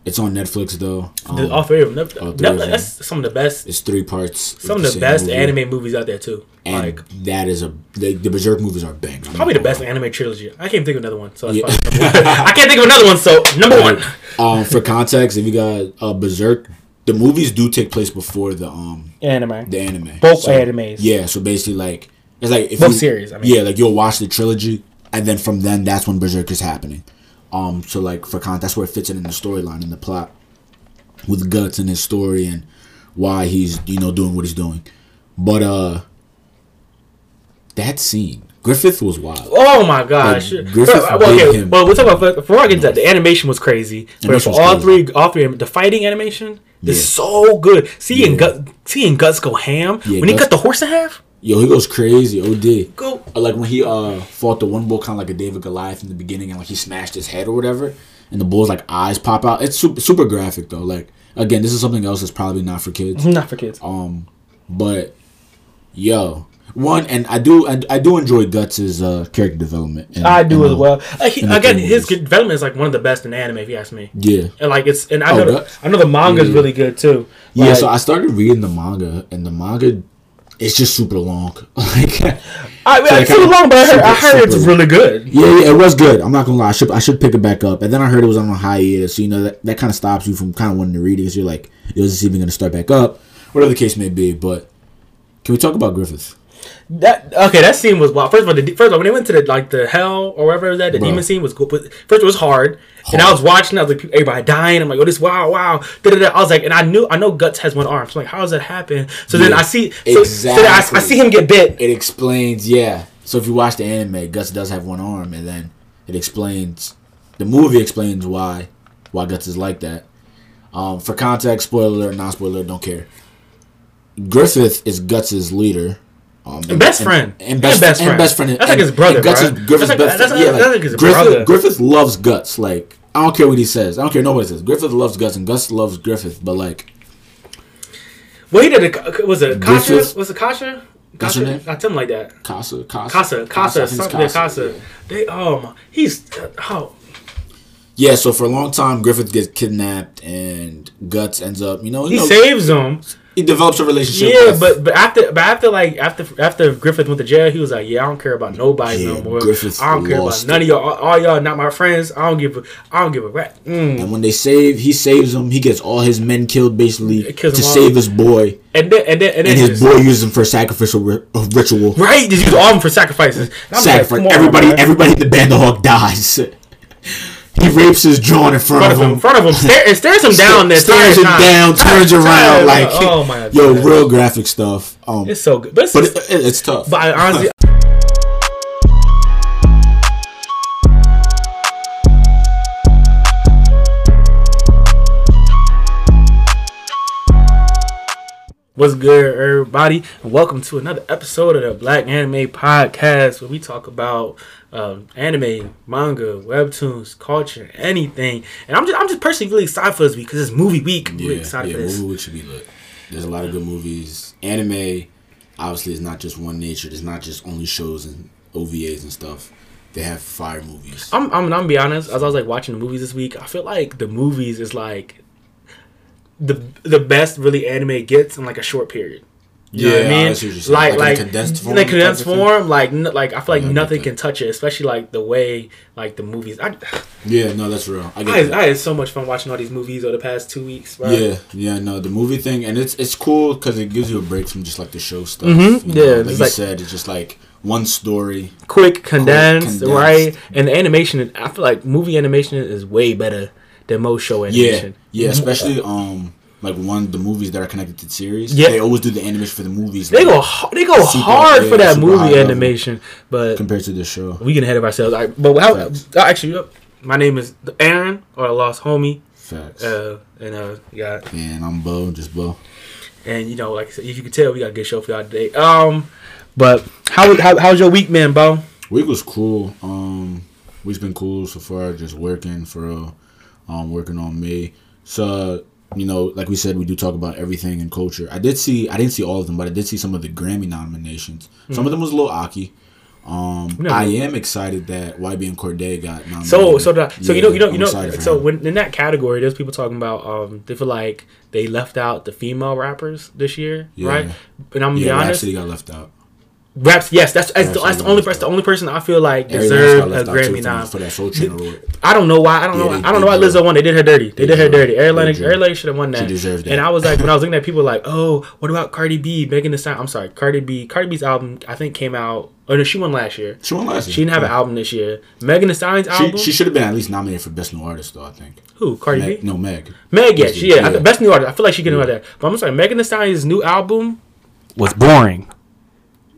[0.04, 1.10] It's on Netflix though.
[1.26, 2.06] Um, all three of them.
[2.06, 2.70] That- all three that- of them.
[2.70, 3.66] that's some of the best.
[3.66, 4.62] it's three parts.
[4.62, 5.36] Some of the best movie.
[5.36, 6.44] anime movies out there too.
[6.66, 9.22] And like that is a the, the Berserk movies are bang.
[9.22, 10.52] Probably the best anime trilogy.
[10.58, 12.44] I can't think of another one, so that's Yeah.
[12.46, 14.02] I can't think of another one, so number one.
[14.38, 16.68] Um, for context, if you got uh, Berserk,
[17.06, 19.68] the movies do take place before the um Anime.
[19.70, 20.18] the anime.
[20.20, 20.96] Both animes.
[21.00, 22.08] Yeah, so basically like
[22.40, 23.54] it's like if Both you, series, I mean.
[23.54, 27.04] yeah, like you'll watch the trilogy, and then from then that's when Berserk is happening.
[27.52, 29.96] Um, so like for con, that's where it fits in in the storyline in the
[29.96, 30.30] plot,
[31.28, 32.66] with guts and his story and
[33.14, 34.82] why he's you know doing what he's doing.
[35.38, 36.00] But uh,
[37.76, 39.48] that scene, Griffith was wild.
[39.50, 40.52] Oh my gosh!
[40.52, 41.70] Like, But- Griffith well, okay, him.
[41.70, 42.94] well, we'll talk about before I get into that.
[42.94, 44.06] The animation was crazy.
[44.22, 45.04] But Animation for was all crazy.
[45.04, 46.60] three, all three, the fighting animation
[46.92, 47.00] Yeah.
[47.00, 47.88] so good.
[47.98, 48.36] Seeing Yeah.
[48.38, 51.22] gut, seeing guts go ham Yeah, when he cut the horse in half.
[51.40, 52.40] Yo, he goes crazy.
[52.40, 52.94] OD.
[52.96, 53.22] Go.
[53.34, 56.08] Like when he uh fought the one bull kind of like a David Goliath in
[56.08, 57.92] the beginning, and like he smashed his head or whatever,
[58.30, 59.60] and the bull's like eyes pop out.
[59.62, 60.78] It's super super graphic though.
[60.82, 63.26] Like again, this is something else that's probably not for kids.
[63.26, 63.78] Not for kids.
[63.82, 64.26] Um,
[64.70, 65.14] but
[65.92, 70.16] yo, one and I do I, I do enjoy Guts's uh character development.
[70.16, 71.02] in- I do as uh, well.
[71.20, 73.76] Like, he, again, his development is like one of the best in anime, if you
[73.76, 74.10] ask me.
[74.14, 76.54] Yeah, And like it's, and I Oh, know, the, I know the manga's Yeah.
[76.54, 77.26] really good too.
[77.54, 77.74] yeah.
[77.74, 80.02] So I started reading the manga, and the manga,
[80.58, 81.54] it's just super long.
[81.76, 82.22] like,
[82.86, 84.86] I, mean, so it's it long, but I heard, I super- heard it's super- really
[84.86, 85.28] good.
[85.28, 86.20] Yeah, yeah, it was good.
[86.20, 86.68] I'm not gonna lie.
[86.68, 87.82] I should I should pick it back up.
[87.82, 89.16] And then I heard it was on a hiatus.
[89.16, 91.14] So you know that that kind of stops you from kind of wanting to read
[91.18, 93.20] it because you're like, is this even gonna start back up?
[93.52, 94.32] Whatever the case may be.
[94.32, 94.68] But
[95.44, 96.34] can we talk about Griffith?
[96.90, 98.30] That okay, that scene was wild.
[98.30, 100.34] First of all, the, first of all, when they went to the like the hell
[100.36, 101.08] or whatever that, the Bro.
[101.08, 101.68] demon scene was good.
[101.68, 102.78] But first, it was hard,
[103.12, 103.78] and I was watching.
[103.78, 104.82] I was like, everybody dying.
[104.82, 105.82] I'm like, oh, this wow, wow.
[106.02, 106.28] Da-da-da.
[106.28, 108.08] I was like, and I knew, I know Guts has one arm.
[108.08, 109.08] So I'm like, how does that happen?
[109.26, 111.80] So then I see, so, so then I, I see him get bit.
[111.80, 113.06] It explains, yeah.
[113.24, 115.70] So if you watch the anime, Guts does have one arm, and then
[116.06, 116.96] it explains.
[117.38, 118.68] The movie explains why
[119.10, 120.04] why Guts is like that.
[120.72, 123.06] Um, for context, spoiler alert, non spoiler, don't care.
[124.28, 125.98] Griffith is Guts's leader.
[126.46, 127.32] Um, And best friend.
[127.40, 128.18] and, best, And best and friend.
[128.18, 128.50] best friend.
[128.52, 129.50] That's like his brother, Guts bro.
[129.50, 130.38] is Griffith's like- best friend.
[130.44, 131.44] Yeah, like, like Griffith, brother.
[131.44, 132.58] Griffith loves Guts.
[132.58, 133.98] Like I don't care what he says.
[133.98, 134.60] I don't care nobody says.
[134.60, 136.44] Griffith loves Guts, and Guts loves Griffith.
[136.44, 136.92] But like,
[138.50, 139.92] Well, he did a was it Kasha?
[139.94, 140.82] Griffith- Was it Kasha?
[141.14, 141.46] That's Kasha?
[141.46, 141.60] name?
[141.66, 142.42] Not something like that.
[142.42, 144.74] Casa, Casa, Casa, Casa, I think it's something.
[145.08, 146.24] They oh my, he's
[146.70, 146.92] oh
[147.96, 152.04] yeah, so for a long time, Griffith gets kidnapped, and Guts ends up, you know,
[152.06, 153.00] you He know, saves them.
[153.34, 154.32] He develops a relationship.
[154.34, 157.58] Yeah, with- but but after but after like after after Griffith went to jail, he
[157.58, 159.40] was like, yeah, I don't care about nobody no Yeah, more.
[159.40, 160.78] Griffith I don't care about none of y'all.
[160.82, 162.12] All, all y'all not my friends.
[162.16, 163.56] I don't give a I don't give a rat.
[163.64, 164.00] Mm.
[164.02, 165.50] and when they save, he saves them.
[165.50, 169.34] He gets all his men killed basically to save his boy, And then and then
[169.34, 171.92] and, then and his boy uses him for sacrificial ri- ritual.
[171.94, 173.48] right just use all of them for sacrifices.
[173.70, 174.20] I'm like, Sacrifice.
[174.20, 176.40] on, everybody, everybody in the band of Hawk dies.
[177.60, 179.94] He rapes his John in front, in front of him, in front of him, stare,
[179.94, 180.68] stares him down.
[180.68, 181.40] The stares him time.
[181.40, 182.66] down, turns Entire around time.
[182.66, 183.84] like, oh my yo, God.
[183.84, 184.96] real graphic stuff.
[185.06, 186.90] Um, It's so good, but it's, but it- it's tough.
[186.90, 187.50] but I honestly.
[198.76, 200.02] What's good, everybody?
[200.24, 204.36] And welcome to another episode of the Black Anime Podcast, where we talk about
[204.74, 208.44] um, anime, manga, webtoons, culture, anything.
[208.66, 211.10] And I'm just, I'm just personally really excited for this week because it's movie week.
[211.10, 211.96] I'm really yeah, excited yeah, for this.
[211.98, 212.66] movie week should be lit.
[213.10, 214.34] There's a lot of good movies.
[214.42, 215.06] Anime,
[215.58, 216.88] obviously, is not just one nature.
[216.88, 219.52] It's not just only shows and OVAs and stuff.
[219.92, 221.08] They have fire movies.
[221.12, 222.10] I'm, I'm, I'm gonna be honest.
[222.10, 224.74] As I was like watching the movies this week, I feel like the movies is
[224.74, 225.22] like
[226.40, 229.24] the the best really anime gets in like a short period.
[229.76, 230.34] You know what I Yeah, mean?
[230.36, 230.74] see what you're.
[230.74, 232.46] Like Like in a like condensed form like condensed type of thing?
[232.46, 232.68] form.
[232.68, 235.68] Like n- like I feel like Yeah, nothing can touch it, especially like the way
[235.96, 236.60] like the movies.
[236.60, 236.76] I
[237.26, 238.12] Yeah, no, that's real.
[238.14, 238.52] I I, that.
[238.54, 240.98] I had so much fun watching all these movies over the past two weeks.
[241.00, 244.22] Yeah, yeah, no, the movie thing, and it's it's cool because it gives you a
[244.22, 245.48] break from just like the show stuff.
[245.48, 246.04] Mhm, you know?
[246.04, 248.50] yeah, like you like- said, it's just like one story.
[248.68, 249.94] quick, condensed, condensed.
[249.94, 250.36] right?
[250.52, 253.50] And the animation, I feel like movie animation is way better
[253.86, 254.94] than most show Yeah, animation.
[255.12, 256.34] yeah, especially um
[256.64, 258.54] like one the movies that are connected to the series.
[258.54, 258.70] Yeah.
[258.70, 260.10] they always do the animation for the movies.
[260.10, 263.00] They like, go they go Super- hard yeah, for that movie animation,
[263.30, 264.38] but compared to the show.
[264.40, 265.12] we get ahead of ourselves.
[265.14, 266.64] Right, but how, uh, actually, uh,
[267.02, 269.84] my name is Aaron or a Lost Homie, Facts.
[269.84, 272.56] uh, and uh, got and I'm Bo, just Bo.
[273.26, 275.00] and you know, like I said, if you can tell, we got a good show
[275.00, 275.50] for y'all today.
[275.52, 276.08] Um,
[276.56, 278.58] but how how how's your week, man, Bo?
[278.90, 279.74] Week was cool.
[279.82, 280.42] Um,
[280.84, 281.92] week's been cool so far.
[281.92, 283.16] Just working for real.
[283.68, 284.72] Um, working on me.
[285.04, 285.64] So
[285.96, 288.28] you know, like we said, we do talk about everything in culture.
[288.30, 288.88] I did see.
[288.88, 291.48] I didn't see all of them, but I did see some of the Grammy nominations.
[291.70, 292.72] Some of them was a little aki.
[293.26, 296.46] Um, Never- I am excited that YBN Cordae got nominated.
[296.48, 298.44] So so the, so you know you know I'm you know so him.
[298.44, 302.26] when in that category, there's people talking about um they feel like they left out
[302.26, 304.08] the female rappers this year, Yeah.
[304.08, 304.24] right?
[304.74, 306.10] And I'm gonna yeah, be honest, Rapsody got left out.
[306.76, 309.20] Raps yes, that's that's, the, that's the only left person the only person I feel
[309.20, 310.86] like Everyone else deserved a left out, too, Grammy for- nom.
[310.88, 311.84] for that Soul Train award.
[312.02, 312.62] I don't know why.
[312.62, 312.90] I don't Yeah, know.
[313.00, 313.74] they- I don't know why Lizzo won.
[313.76, 314.30] They did her dirty.
[314.30, 314.96] They, they did her dirty.
[314.96, 316.20] Airline, they Airline should have won that.
[316.22, 316.72] She deserved that.
[316.72, 319.18] And I was like, when I was looking at people, like, oh, what about Cardi
[319.18, 320.00] B, Megan Thee Stallion?
[320.00, 320.86] I'm sorry, Cardi B.
[320.86, 322.50] Cardi B's album, I think, came out.
[322.66, 323.58] Oh no, she won last year.
[323.62, 324.14] She won last year.
[324.14, 325.20] She didn't have an album this year.
[325.42, 326.38] Megan Thee Stallion's album.
[326.38, 328.24] she should have been at least nominated for best new artist, though.
[328.24, 328.56] I think.
[328.76, 328.96] Who?
[328.96, 329.46] Cardi Meg, B.
[329.46, 329.92] no, Meg.
[330.10, 330.98] Meg, yeah, she, yeah, Yeah.
[330.98, 331.50] best new artist.
[331.50, 332.24] I feel like she can do that.
[332.40, 334.20] But I'm sorry, Megan Thee Stallion's new album
[334.76, 335.48] was boring.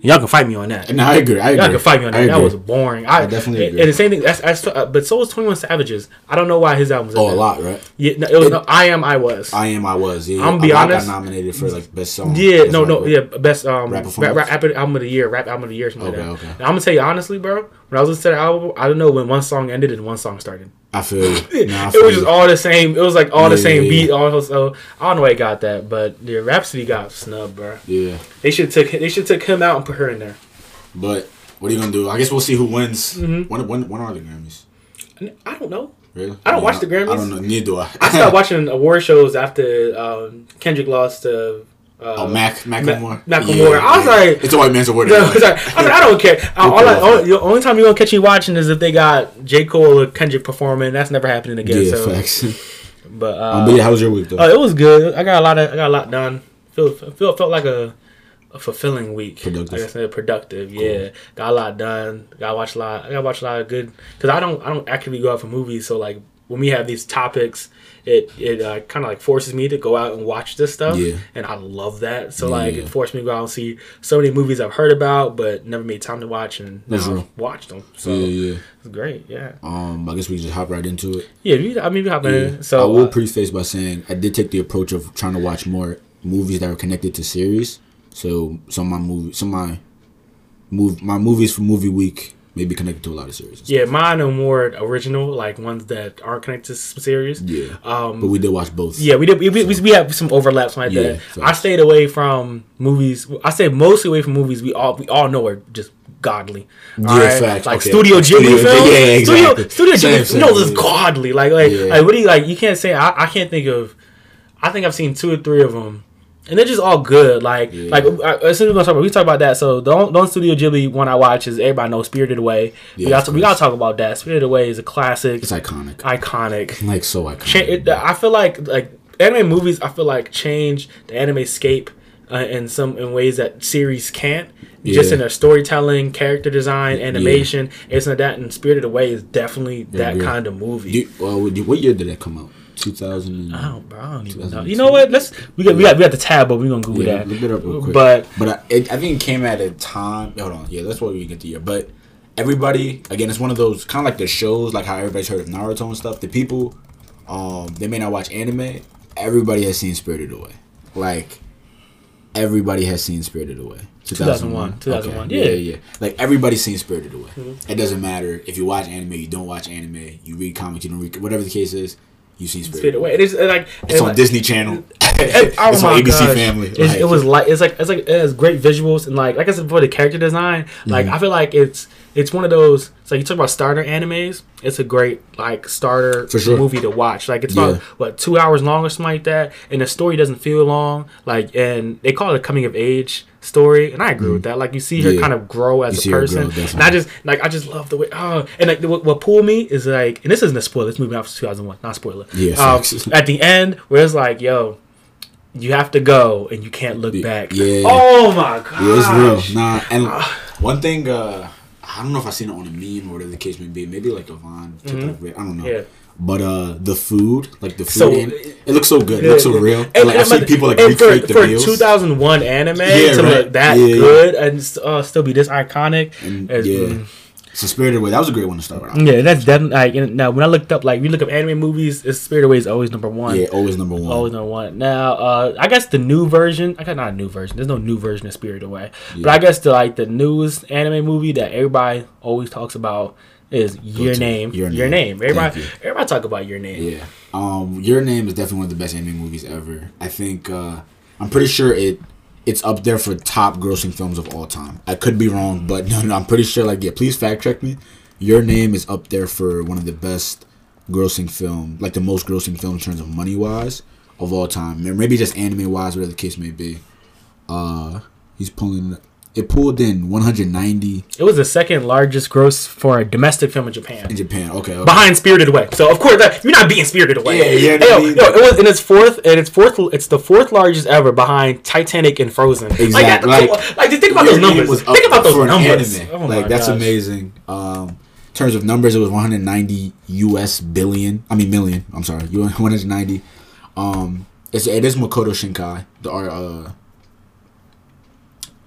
[0.07, 0.89] Y'all can fight me on that.
[0.89, 1.41] And I agree.
[1.41, 1.63] I agree.
[1.63, 2.27] Y'all can fight me on that.
[2.27, 3.07] That was boring.
[3.07, 3.81] I, I definitely agree.
[3.81, 4.21] And the same thing.
[4.21, 6.09] That's, that's uh, but so was Twenty One Savages.
[6.29, 7.17] I don't know why his album was.
[7.17, 7.81] Oh, a lot, right?
[7.97, 8.65] Yeah, no, it was It- no.
[8.69, 9.03] I am.
[9.05, 9.53] I was.
[9.53, 9.85] I am.
[9.85, 10.29] I was.
[10.29, 10.43] Yeah.
[10.43, 11.07] I'm gonna be honest.
[11.07, 12.35] Got nominated for like best song.
[12.37, 13.09] yeah, Best no, no, rap.
[13.33, 15.91] yeah, best um Rap rap, rap, album of the year, rap album of the year,
[15.91, 16.47] something Okay, like that.
[16.49, 16.59] okay.
[16.59, 17.63] Now, I'm gonna tell you honestly, bro.
[17.89, 20.05] When I was listening to the album, I don't know when one song ended and
[20.05, 20.71] one song started.
[20.99, 21.67] I feel.
[21.69, 22.97] Nah, I it was just all the same.
[22.97, 24.09] It was like all the same yeah, beat.
[24.09, 24.15] yeah.
[24.15, 27.79] All so I don't know why he got that, but yeah, Rapsody got snubbed, bro.
[27.87, 30.37] Yeah, They should took they should took him out and put her in there.
[30.95, 31.29] but
[31.59, 32.09] what are you gonna do?
[32.11, 33.15] I guess we'll see who wins.
[33.15, 33.49] Mhm.
[33.49, 34.63] When, when, when are the Grammys?
[35.47, 35.93] I don't know.
[36.15, 36.37] Really?
[36.45, 37.13] I don't mean, watch the Grammys.
[37.13, 37.39] I don't know.
[37.39, 37.89] Neither do I.
[38.01, 41.67] I stopped watching award shows after um, Kendrick lost to.
[41.99, 43.23] Uh, Oh, Mac Macklemore.
[43.25, 43.81] Macklemore.
[43.83, 45.09] I was like- it's a white man's award.
[45.09, 45.33] No, anyway.
[45.35, 46.37] it's like, I, I don't care.
[46.57, 49.45] Uh, all I, the only time you're gonna catch me watching is if they got
[49.45, 50.93] J Cole or Kendrick performing.
[50.93, 51.83] That's never happening again.
[51.85, 52.45] yeah, so, facts.
[53.11, 54.39] but uh, um, but yeah, how was your week though?
[54.39, 55.15] uh, it was good.
[55.15, 56.43] I got a lot of I got a lot done.
[56.73, 57.95] Feel feel felt like a,
[58.53, 59.43] a fulfilling week.
[59.43, 59.73] Productive.
[59.73, 60.73] Like I said, productive.
[60.75, 62.29] Yeah, got a lot done.
[62.39, 63.05] Got watch a lot.
[63.07, 65.41] I got watch a lot of good because I don't I don't actively go out
[65.41, 65.87] for movies.
[65.87, 67.71] So like when we have these topics,
[68.07, 70.97] it it uh, kind of like forces me to go out and watch this stuff.
[70.97, 71.17] Yeah.
[71.35, 72.33] and I love that.
[72.33, 72.83] So like Yeah.
[72.85, 75.67] it forced me to go out and see so many movies I've heard about but
[75.67, 77.19] never made time to watch, and now That's real.
[77.19, 77.83] I've watched them.
[77.97, 78.59] So yeah, yeah.
[78.79, 79.27] it's great.
[79.29, 81.29] Yeah, Um, I guess we just hop right into it.
[81.43, 81.83] yeah.
[81.85, 82.31] I mean, you hop Yeah.
[82.31, 82.63] in.
[82.63, 85.41] So I will uh, preface by saying I did take the approach of trying to
[85.41, 87.81] watch more movies that are connected to series.
[88.11, 89.79] So some of my movie, some of my
[90.71, 93.63] move, my movies for movie week maybe connected to a lot of series.
[93.71, 97.41] Yeah, mine are more original, like ones that aren't connected to some series.
[97.43, 97.77] yeah.
[97.85, 98.99] Um, but we did watch both.
[98.99, 99.39] Yeah, we did.
[99.39, 101.21] We, we, we have some overlaps like Yeah, that.
[101.35, 103.27] so- I stayed away from movies.
[103.45, 105.93] I stayed mostly away from movies we all we all know are just
[106.23, 106.67] godly.
[106.99, 107.39] Yeah, Alright?
[107.41, 107.67] facts.
[107.67, 107.91] Like Okay.
[107.91, 108.91] Studio Ghibli Studio- films.
[108.91, 109.69] yeah, exactly.
[109.69, 110.75] Studio, Studio Same, Ghibli, same, no, this yeah.
[110.75, 111.33] godly.
[111.33, 111.85] Like like Yeah.
[111.93, 112.47] like what do you like?
[112.47, 113.95] You can't say I, I can't think of.
[114.63, 116.03] I think I've seen two or three of them.
[116.49, 117.43] And they're just all good.
[117.43, 117.91] Like, Yeah.
[117.91, 119.57] like uh, as soon as we gonna talk about, we talk about that.
[119.57, 122.73] So the only Studio Ghibli one I watch is everybody knows Spirited Away.
[122.97, 124.19] we gotta we gotta talk about that.
[124.19, 125.97] Spirited Away is a classic, It's iconic.
[125.97, 127.43] iconic Like so iconic.
[127.45, 129.81] cha- it, I feel like like anime movies.
[129.81, 131.91] I feel like change the anime scape
[132.31, 134.49] uh, in some in ways that series can't.
[134.85, 134.95] Yeah.
[134.95, 138.39] Just in their storytelling, character design, animation, it's not that.
[138.39, 140.23] And Spirited Away is definitely that yeah.
[140.23, 140.93] kind of movie.
[140.93, 142.51] Do you- well, what what year did that come out?
[142.77, 143.55] 2000.
[143.55, 144.63] I don't, bro, I don't even know.
[144.63, 145.11] You know what?
[145.11, 147.29] Let's we got we got we got the tab, but we're gonna Google Yeah, that.
[147.29, 147.95] look it up real quick.
[147.95, 150.33] But But I, it, I think it came at a time.
[150.39, 151.61] Hold on, yeah, that's what we get the year.
[151.61, 151.91] But
[152.37, 155.41] everybody, again, it's one of those kind of like the shows, like how everybody's heard
[155.41, 156.21] of Naruto and stuff.
[156.21, 156.75] The people,
[157.29, 158.81] um, they may not watch anime.
[159.17, 160.53] Everybody has seen Spirited Away.
[160.95, 161.39] Like
[162.35, 163.81] everybody has seen Spirited Away.
[164.05, 165.45] 2001, 2001, Okay, yeah.
[165.51, 165.77] yeah, yeah.
[166.01, 167.31] Like everybody's seen Spirited Away.
[167.37, 167.69] Mhm.
[167.71, 170.91] It doesn't matter if you watch anime, you don't watch anime, you read comics, you
[170.91, 171.97] don't read whatever the case is.
[172.39, 174.85] You've Spirit, Spirited, Spirited Away, it is like It's on like, Disney Channel.
[175.01, 176.35] it- oh it's my on ABC gosh.
[176.35, 176.69] Family.
[176.69, 179.37] It's, Like- it was like it's like it's like it has great visuals and like
[179.37, 180.67] like I said before the character design.
[180.85, 181.13] Like Mhm.
[181.13, 182.91] I feel like it's it's one of those.
[183.03, 184.43] It's like you talk about starter animes.
[184.63, 186.59] It's a great like starter sure.
[186.59, 187.29] movie to watch.
[187.29, 187.69] Like it's Yeah.
[187.71, 191.07] about what two hours long or something like that, and the story doesn't feel long.
[191.25, 194.59] Like and they call it a coming of age story, and I agree with that.
[194.59, 195.15] Like you see her Mm.
[195.15, 195.21] Yeah.
[195.21, 197.89] kind of grow as You a person, grow, and I just like I just love
[197.89, 198.09] the way.
[198.13, 200.87] Oh, and like what, what pulled me is like, and this isn't a spoiler.
[200.87, 202.27] This movie out from two thousand one, not spoiler.
[202.35, 202.83] Yeah, Um,
[203.13, 204.79] at the end, where it's like, yo,
[205.55, 207.53] you have to go and you can't look back.
[207.53, 207.83] yeah.
[207.87, 208.83] Oh my god.
[208.83, 208.99] Yeah,
[209.39, 209.57] it's real.
[209.57, 210.07] Nah, and
[210.61, 211.49] one thing, uh,
[211.83, 213.67] I don't know if I seen it on a meme or whatever the case may
[213.69, 213.87] be.
[213.87, 215.65] Maybe like a Vine, vid- I don't know.
[215.65, 215.67] Mm-hmm.
[215.67, 215.83] Yeah.
[216.19, 219.23] But uh, the food, like the food, So- in, it looks so good.
[219.23, 219.81] It looks so Yeah, real.
[219.81, 219.91] yeah.
[219.95, 221.65] And, like I and see but- people like and recreate for, the for meals.
[221.67, 223.23] 2001 anime Yeah, to right.
[223.45, 223.95] look that Yeah, yeah.
[223.97, 226.13] good and uh, still be this iconic.
[226.23, 227.07] And, is- yeah, mm.
[227.53, 228.11] so Spirited Away.
[228.13, 229.01] That was a great one to start out.
[229.01, 232.01] Yeah, that's definitely like now when I looked up like we look up anime movies,
[232.19, 233.37] Spirited Away is always number one.
[233.37, 234.11] Yeah, always number one.
[234.11, 234.79] Always number one.
[234.79, 236.77] Now, uh, I guess the new version.
[236.79, 237.57] I got not a new version.
[237.57, 238.91] There's no new version of Spirited Away.
[239.21, 243.17] But I guess the like the newest anime movie that everybody always talks about
[243.51, 244.53] is Your to Name.
[244.53, 245.19] Your Your, Name.
[245.19, 245.29] Name.
[245.29, 246.83] Everybody, Thank everybody talk about Your Name.
[246.83, 247.05] Yeah.
[247.33, 249.91] Um, Your Name is definitely one of the best anime movies ever.
[250.01, 250.81] I think uh,
[251.21, 252.01] I'm pretty sure it
[252.45, 254.81] it's up there for top grossing films of all time.
[254.87, 256.65] I could be wrong, but no, no, I'm pretty sure.
[256.65, 257.77] Like, yeah, please fact check me.
[258.19, 260.47] Your Name is up there for one of the best
[260.91, 263.83] grossing film, like the most grossing film in terms of money wise
[264.19, 264.83] of all time.
[264.97, 266.79] Maybe just anime wise, whatever the case may be.
[267.49, 268.01] Uh,
[268.39, 268.97] he's pulling.
[269.37, 273.75] It pulled in 190 It was the second largest gross for a domestic film in
[273.75, 274.09] Japan.
[274.11, 274.51] in Japan.
[274.51, 274.85] Okay, okay.
[274.85, 277.39] Behind Spirited Away, so of course that, you're not being Spirited Away.
[277.39, 280.19] Yeah, yeah, yo, no, yo, it was in its fourth, and its fourth, it's the
[280.19, 282.71] fourth largest ever behind Titanic and Frozen.
[282.71, 283.31] Like, Exactly.
[283.31, 284.83] like, like, just think about those numbers.
[284.83, 286.01] Think about those numbers.
[286.13, 286.77] Oh like that's gosh.
[286.77, 287.33] amazing.
[287.47, 290.61] Um, in terms of numbers, it was 190 U.S.
[290.61, 291.25] billion.
[291.29, 291.85] I mean million.
[291.93, 293.23] I'm sorry, 190.
[293.77, 296.73] Um, it's it is Makoto Shinkai, the art, uh,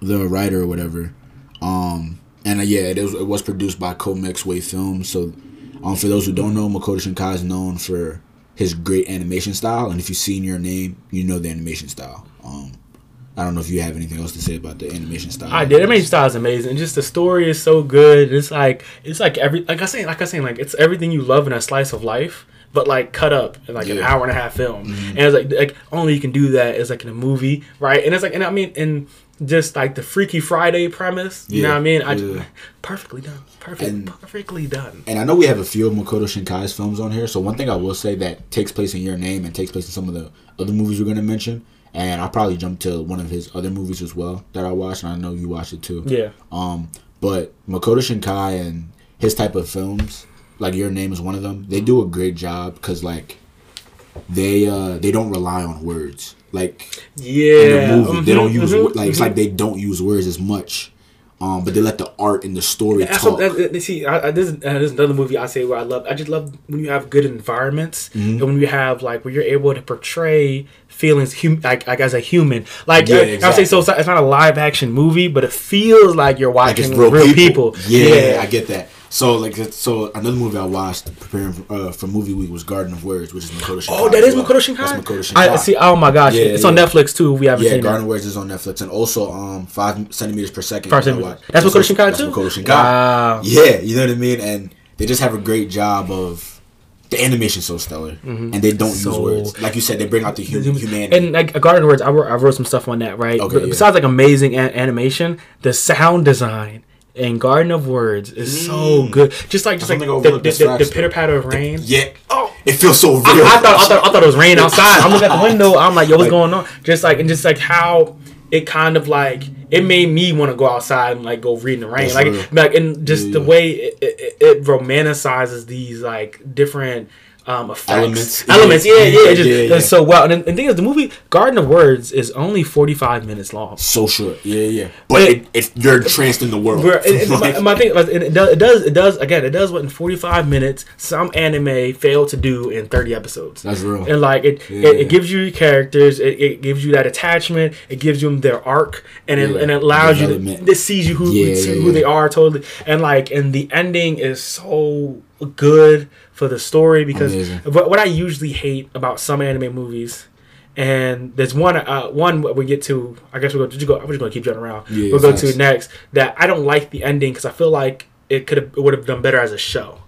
[0.00, 1.12] the writer or whatever.
[1.62, 5.08] Um, and uh, yeah, it was it was produced by CoMix Wave Films.
[5.08, 5.32] So,
[5.84, 8.22] um, for those who don't know, Makoto Shinkai is known for
[8.54, 12.26] his great animation style, and if you've seen your name, you know the animation style.
[12.44, 12.72] Um,
[13.36, 15.50] I don't know if you have anything else to say about the animation style.
[15.52, 15.80] I did.
[15.80, 16.76] Animation style is amazing.
[16.76, 18.32] Just the story is so good.
[18.32, 21.22] It's like it's like every like I say like I say like it's everything you
[21.22, 24.02] love in a slice of life, but like cut up in like an Yeah.
[24.02, 24.12] Mm-hmm.
[24.12, 24.92] hour and a half film.
[24.92, 28.02] And it's like like only you can do that is like in a movie, right?
[28.04, 29.06] And it's like and I mean and
[29.44, 31.46] just like the Freaky Friday premise.
[31.48, 32.02] You know what I mean?
[32.02, 32.44] I yeah.
[32.82, 33.42] perfectly done.
[33.58, 33.90] Perfect.
[33.90, 35.04] And- perfectly done.
[35.06, 37.26] And I know we have a few of Makoto Shinkai's films on here.
[37.26, 39.86] So one thing I will say that takes place in your name and takes place
[39.86, 41.64] in some of the other movies we're gonna mention.
[41.92, 45.02] And I'll probably jump to one of his other movies as well that I watched,
[45.02, 46.04] and I know you watched it too.
[46.06, 46.30] Yeah.
[46.52, 46.88] Um,
[47.20, 50.26] but Makoto Shinkai and his type of films,
[50.60, 51.66] like Your Name is one of them.
[51.68, 53.38] They do a great job because like
[54.32, 56.36] they uh they don't rely on words.
[56.52, 57.62] Like Yeah.
[57.62, 59.22] in the movie, they don't use mhm, like it's mhm.
[59.22, 60.92] like they don't use words as much.
[61.42, 63.38] Um, but they let the art and the story That's talk.
[63.40, 65.78] what, that, see, I, I, this, is, uh, this is another movie I say where
[65.78, 66.04] I love.
[66.06, 68.30] I just love when you have good environments Mm-hmm.
[68.32, 72.12] and when you have like where you're able to portray feelings, hum, like, like as
[72.12, 72.66] a human.
[72.86, 75.28] Like Yeah, I, I would say, so it's not, it's not a live action movie,
[75.28, 77.72] but it feels like you're watching it's real, real, people.
[77.72, 77.90] people.
[77.90, 78.90] Yeah, I get that.
[79.12, 82.92] So like so another movie I watched preparing for, uh, for movie week was Garden
[82.92, 83.86] of Words, which is Makoto Shinkai.
[83.90, 84.44] Oh, that is well.
[84.44, 84.76] Makoto Shinkai.
[84.76, 85.36] That's Makoto Shinkai.
[85.48, 85.74] I see.
[85.74, 86.76] Oh my gosh, Yeah, it's on.
[86.76, 87.32] Netflix too.
[87.32, 90.52] We haven't Yeah, seen Garden of Words is on Netflix, and also um five centimeters
[90.52, 90.90] per second.
[90.90, 91.40] Five centimeters.
[91.40, 91.52] watched.
[91.52, 92.30] That's Makoto Shinkai that's too?
[92.30, 92.68] Makoto Shinkai.
[92.68, 93.40] Wow.
[93.42, 96.60] Yeah, you know what I mean, and they just have a great job of.
[97.10, 99.22] The animation's so stellar, and they don't use Mm-hmm.
[99.24, 99.60] Words.
[99.60, 101.16] Like you said, they bring out the hu- humanity.
[101.16, 103.40] And like Garden of Words, I wrote, I wrote some stuff on that, right?
[103.40, 103.66] Okay, yeah.
[103.66, 106.84] Besides like amazing a- animation, the sound design
[107.20, 109.10] in Garden of Words is so mm.
[109.10, 109.30] good.
[109.48, 111.78] Just like just like don't think I the, the, the, the pitter patter of rain.
[111.82, 113.44] yeah, oh, it feels so real.
[113.44, 115.00] I, I thought I thought I thought it was rain outside.
[115.00, 115.76] I'm looking at the window.
[115.76, 116.66] I'm like, yo, what's Like- going on?
[116.82, 118.16] Just like and just like how
[118.50, 121.74] it kind of like it made me want to go outside and like go read
[121.74, 122.12] in the rain.
[122.14, 122.44] Like real.
[122.52, 127.10] like and just Yeah, the way it, it, it romanticizes these like different.
[127.46, 128.48] Um, effects, Elements.
[128.48, 129.78] elements, yeah, Yeah, yeah, it just yeah, yeah.
[129.80, 130.30] so well.
[130.30, 133.76] And, the thing is, the movie Garden of Words is only forty five minutes long.
[133.78, 134.44] so short.
[134.44, 134.88] Yeah, yeah.
[135.08, 138.50] But It- it, you're entranced in the world, it, Like- my, my thing, it, does,
[138.50, 139.16] it does, it does.
[139.16, 143.14] Again, it does what in forty five minutes some anime fail to do in thirty
[143.14, 143.62] episodes.
[143.62, 144.04] that's real.
[144.06, 148.20] and like it, it, gives you your characters, it, gives you that attachment, it gives
[148.20, 151.32] them their arc, and it, and it allows you to, it sees you who who,
[151.32, 151.92] yeah, who yeah.
[151.92, 157.32] they are totally, and like and the ending is so good for the story because
[157.34, 157.58] Amazing.
[157.72, 160.26] what, what I usually hate about some anime movies.
[160.76, 163.16] And there's one, uh, one we get to.
[163.32, 163.98] I guess we're going to go.
[163.98, 164.88] I'm just going to keep jumping around.
[164.88, 165.42] Yeah, we'll go facts.
[165.50, 165.90] to next.
[166.12, 169.04] That I don't like the ending because I feel like it could have, would have
[169.04, 169.98] done better as a show.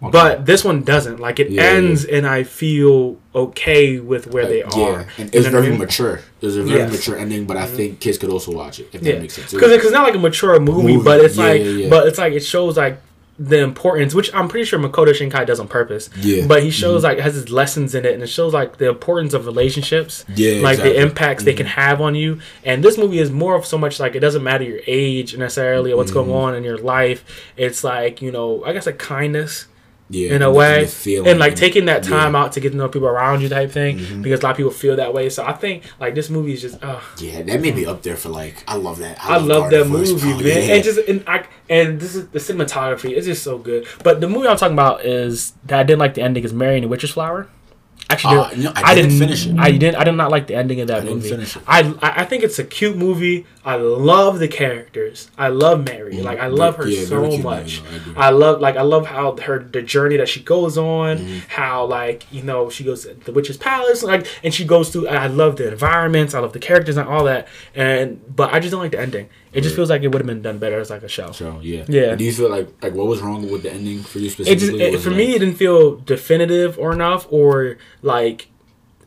[0.00, 1.20] But this one doesn't.
[1.20, 5.06] Like it Yeah, ends, and I feel okay with where they yeah, are.
[5.16, 5.78] and it's it was know what I very mean?
[5.78, 6.20] mature.
[6.40, 6.86] it's a very Yes.
[6.88, 6.92] Mm-hmm.
[6.96, 9.52] mature ending, but I think kids could also watch it if that Yeah, makes sense.
[9.52, 11.88] because it's not like a mature movie, Movie, but it's yeah, like, yeah, yeah.
[11.88, 13.00] but it's like it shows like
[13.44, 16.08] the importance, which I'm pretty sure Makoto Shinkai does on purpose.
[16.16, 16.38] Yeah.
[16.38, 16.48] Mm-hmm.
[16.48, 19.34] But he shows like has his lessons in it, and it shows like the importance
[19.34, 20.24] of relationships.
[20.34, 20.90] Yeah, Like exactly.
[20.90, 21.00] Mm-hmm.
[21.00, 22.40] the impacts they can have on you.
[22.64, 25.92] And this movie is more of so much like it doesn't matter your age necessarily
[25.92, 26.30] or what's Mm-hmm.
[26.30, 27.24] going on in your life.
[27.56, 29.66] It's like you know, I guess like kindness
[30.12, 32.10] yeah, in a way, and like taking that yeah.
[32.10, 33.98] time out to get to know people around you, type thing.
[33.98, 34.22] Mm-hmm.
[34.22, 35.30] Because a lot of people feel that way.
[35.30, 38.16] So I think like this movie is just, uh, Yeah, that may be up there
[38.16, 38.62] for like.
[38.68, 39.18] I love that.
[39.20, 40.44] I love Garden that movie, man.
[40.44, 40.74] Yeah.
[40.74, 43.16] And just and I and this is the cinematography.
[43.16, 43.86] It's just so good.
[44.04, 46.76] But the movie I'm talking about is that I didn't like the ending is Mary
[46.76, 47.48] and the Witch's Flower.
[48.10, 49.58] Actually, Uh, no, I didn't finish it.
[49.58, 49.96] I didn't.
[49.96, 51.50] I did not like the ending of that didn't movie.
[51.66, 53.46] I, I I think it's a cute movie.
[53.64, 55.30] I love the characters.
[55.38, 56.20] I love Mary.
[56.20, 57.80] Like I love her Yeah, so much.
[58.16, 58.26] I.
[58.26, 61.18] I love like I love how her the journey that she goes on.
[61.18, 61.38] Mm-hmm.
[61.48, 65.06] How like you know she goes to the witch's palace like and she goes through.
[65.08, 66.34] I love the environments.
[66.34, 67.46] I love the characters and all that.
[67.74, 69.28] And but I just don't like the ending.
[69.52, 71.30] It just feels like it would have been done better as like a show.
[71.32, 72.14] So yeah, Yeah.
[72.16, 74.36] Do you feel like like what was wrong with the ending for you It just
[74.48, 74.82] specifically?
[74.82, 78.48] it, for it, me like- it didn't feel definitive or enough or like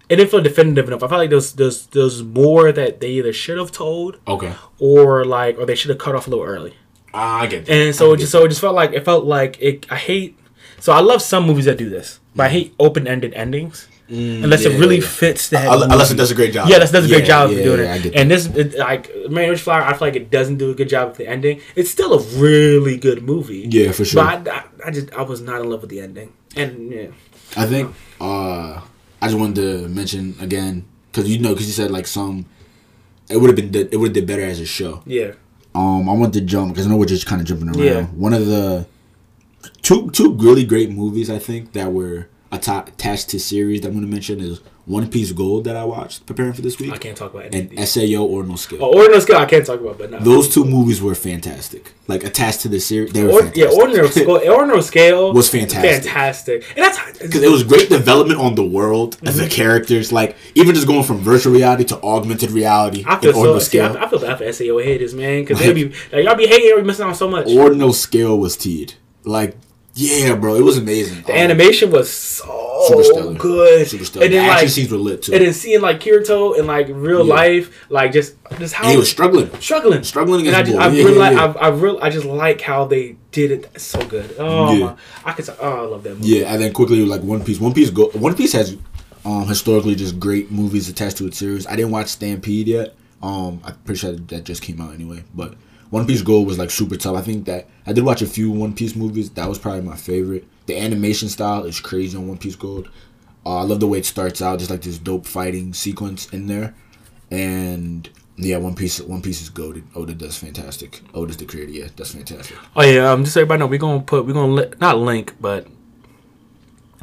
[0.09, 1.03] it didn't feel definitive enough.
[1.03, 4.53] I felt like there's there's there's more that they either should have told okay.
[4.79, 6.75] or like or they should have cut off a little early.
[7.13, 7.73] Ah, I get that.
[7.73, 9.85] And so it just so it just felt like it felt like it.
[9.91, 10.37] I hate.
[10.79, 14.61] So I love some movies that do this, but I hate open ended endings unless
[14.61, 15.07] Mm, yeah, it really yeah.
[15.07, 15.65] fits that.
[15.71, 16.69] Unless- unless it does a great job.
[16.69, 18.15] Yeah, that does a great Yeah, job of doing it.
[18.15, 20.89] And this, it, like Man Rich Flower, I feel like it doesn't do a good
[20.89, 21.61] job with the ending.
[21.75, 23.67] It's still a really good movie.
[23.69, 24.23] Yeah, for sure.
[24.23, 26.33] But I, I, I just I was not in love with the ending.
[26.55, 27.07] And yeah,
[27.57, 28.81] I think uh,
[29.25, 32.45] I just wanted to mention again because you know because you said like some
[33.29, 35.01] it would have been it would have did better as a show.
[35.05, 35.31] yeah,
[35.73, 37.79] Um, I want to jump because I know we're just kind of jumping around.
[37.83, 38.03] Yeah.
[38.07, 38.85] One of the
[39.81, 43.93] two two really great movies I think that were atta- attached to series that I'm
[43.95, 46.97] going to mention is One Piece Gold that I watched preparing for this week I
[46.97, 47.87] can't talk about any and.
[47.87, 48.83] Sao or No Skill.
[48.83, 50.19] Oh, Ordinal Scale, I can't talk about, but no.
[50.19, 51.91] Those two movies were fantastic.
[52.07, 53.63] Like attached to the series, they were Or, fantastic.
[53.63, 56.03] yeah, Or Ordinary Scale, Ordinary Scale Was fantastic.
[56.03, 59.51] Fantastic, and that's Because it was great development on the world and the mhm.
[59.51, 63.57] characters, like even just going from virtual reality to augmented reality I feel so.
[63.57, 63.97] See, Scale.
[63.97, 66.83] I feel bad for SAO haters, man, because they be like, y'all be hating, be
[66.83, 67.47] missing out so much.
[67.47, 68.93] Ordinal Scale was teed.
[69.23, 69.57] Like,
[69.95, 71.23] yeah, bro, it was amazing.
[71.23, 73.33] the animation was so Super stellar.
[73.35, 74.25] good, super stellar.
[74.25, 75.33] and The then action like, scenes were lit too.
[75.33, 77.33] and then seeing like Kirito in like real Yeah.
[77.33, 79.49] life, like just just how And he was struggling.
[79.61, 80.87] struggling, struggling And I just, the I.
[80.89, 81.53] Yeah, really, yeah.
[81.57, 84.35] I, I really, I just like how they did it so good.
[84.37, 86.27] Oh my, I could, oh, I love that movie.
[86.27, 87.59] Yeah, and then quickly like One Piece.
[87.59, 88.09] One Piece go.
[88.09, 88.77] One Piece has
[89.23, 91.65] um historically just great movies attached to its series.
[91.65, 92.95] I didn't watch Stampede yet.
[93.23, 95.23] Um, I'm pretty sure that just came out anyway.
[95.33, 95.55] But
[95.89, 97.15] One Piece Gold was like super tough.
[97.15, 99.29] I think that I did watch a few One Piece movies.
[99.31, 100.45] That was probably my favorite.
[100.65, 102.89] The animation style is crazy on One Piece Gold.
[103.45, 106.47] Uh, I love the way it starts out, just like this dope fighting sequence in
[106.47, 106.73] there.
[107.29, 108.99] And yeah, One Piece.
[108.99, 109.83] One Piece is goaded.
[109.95, 111.01] Oda does fantastic.
[111.13, 111.71] Oda's the creator.
[111.71, 112.57] Yeah, that's fantastic.
[112.75, 115.35] Oh yeah, um, just so everybody know, we're gonna put, we're gonna li- not link,
[115.39, 115.67] but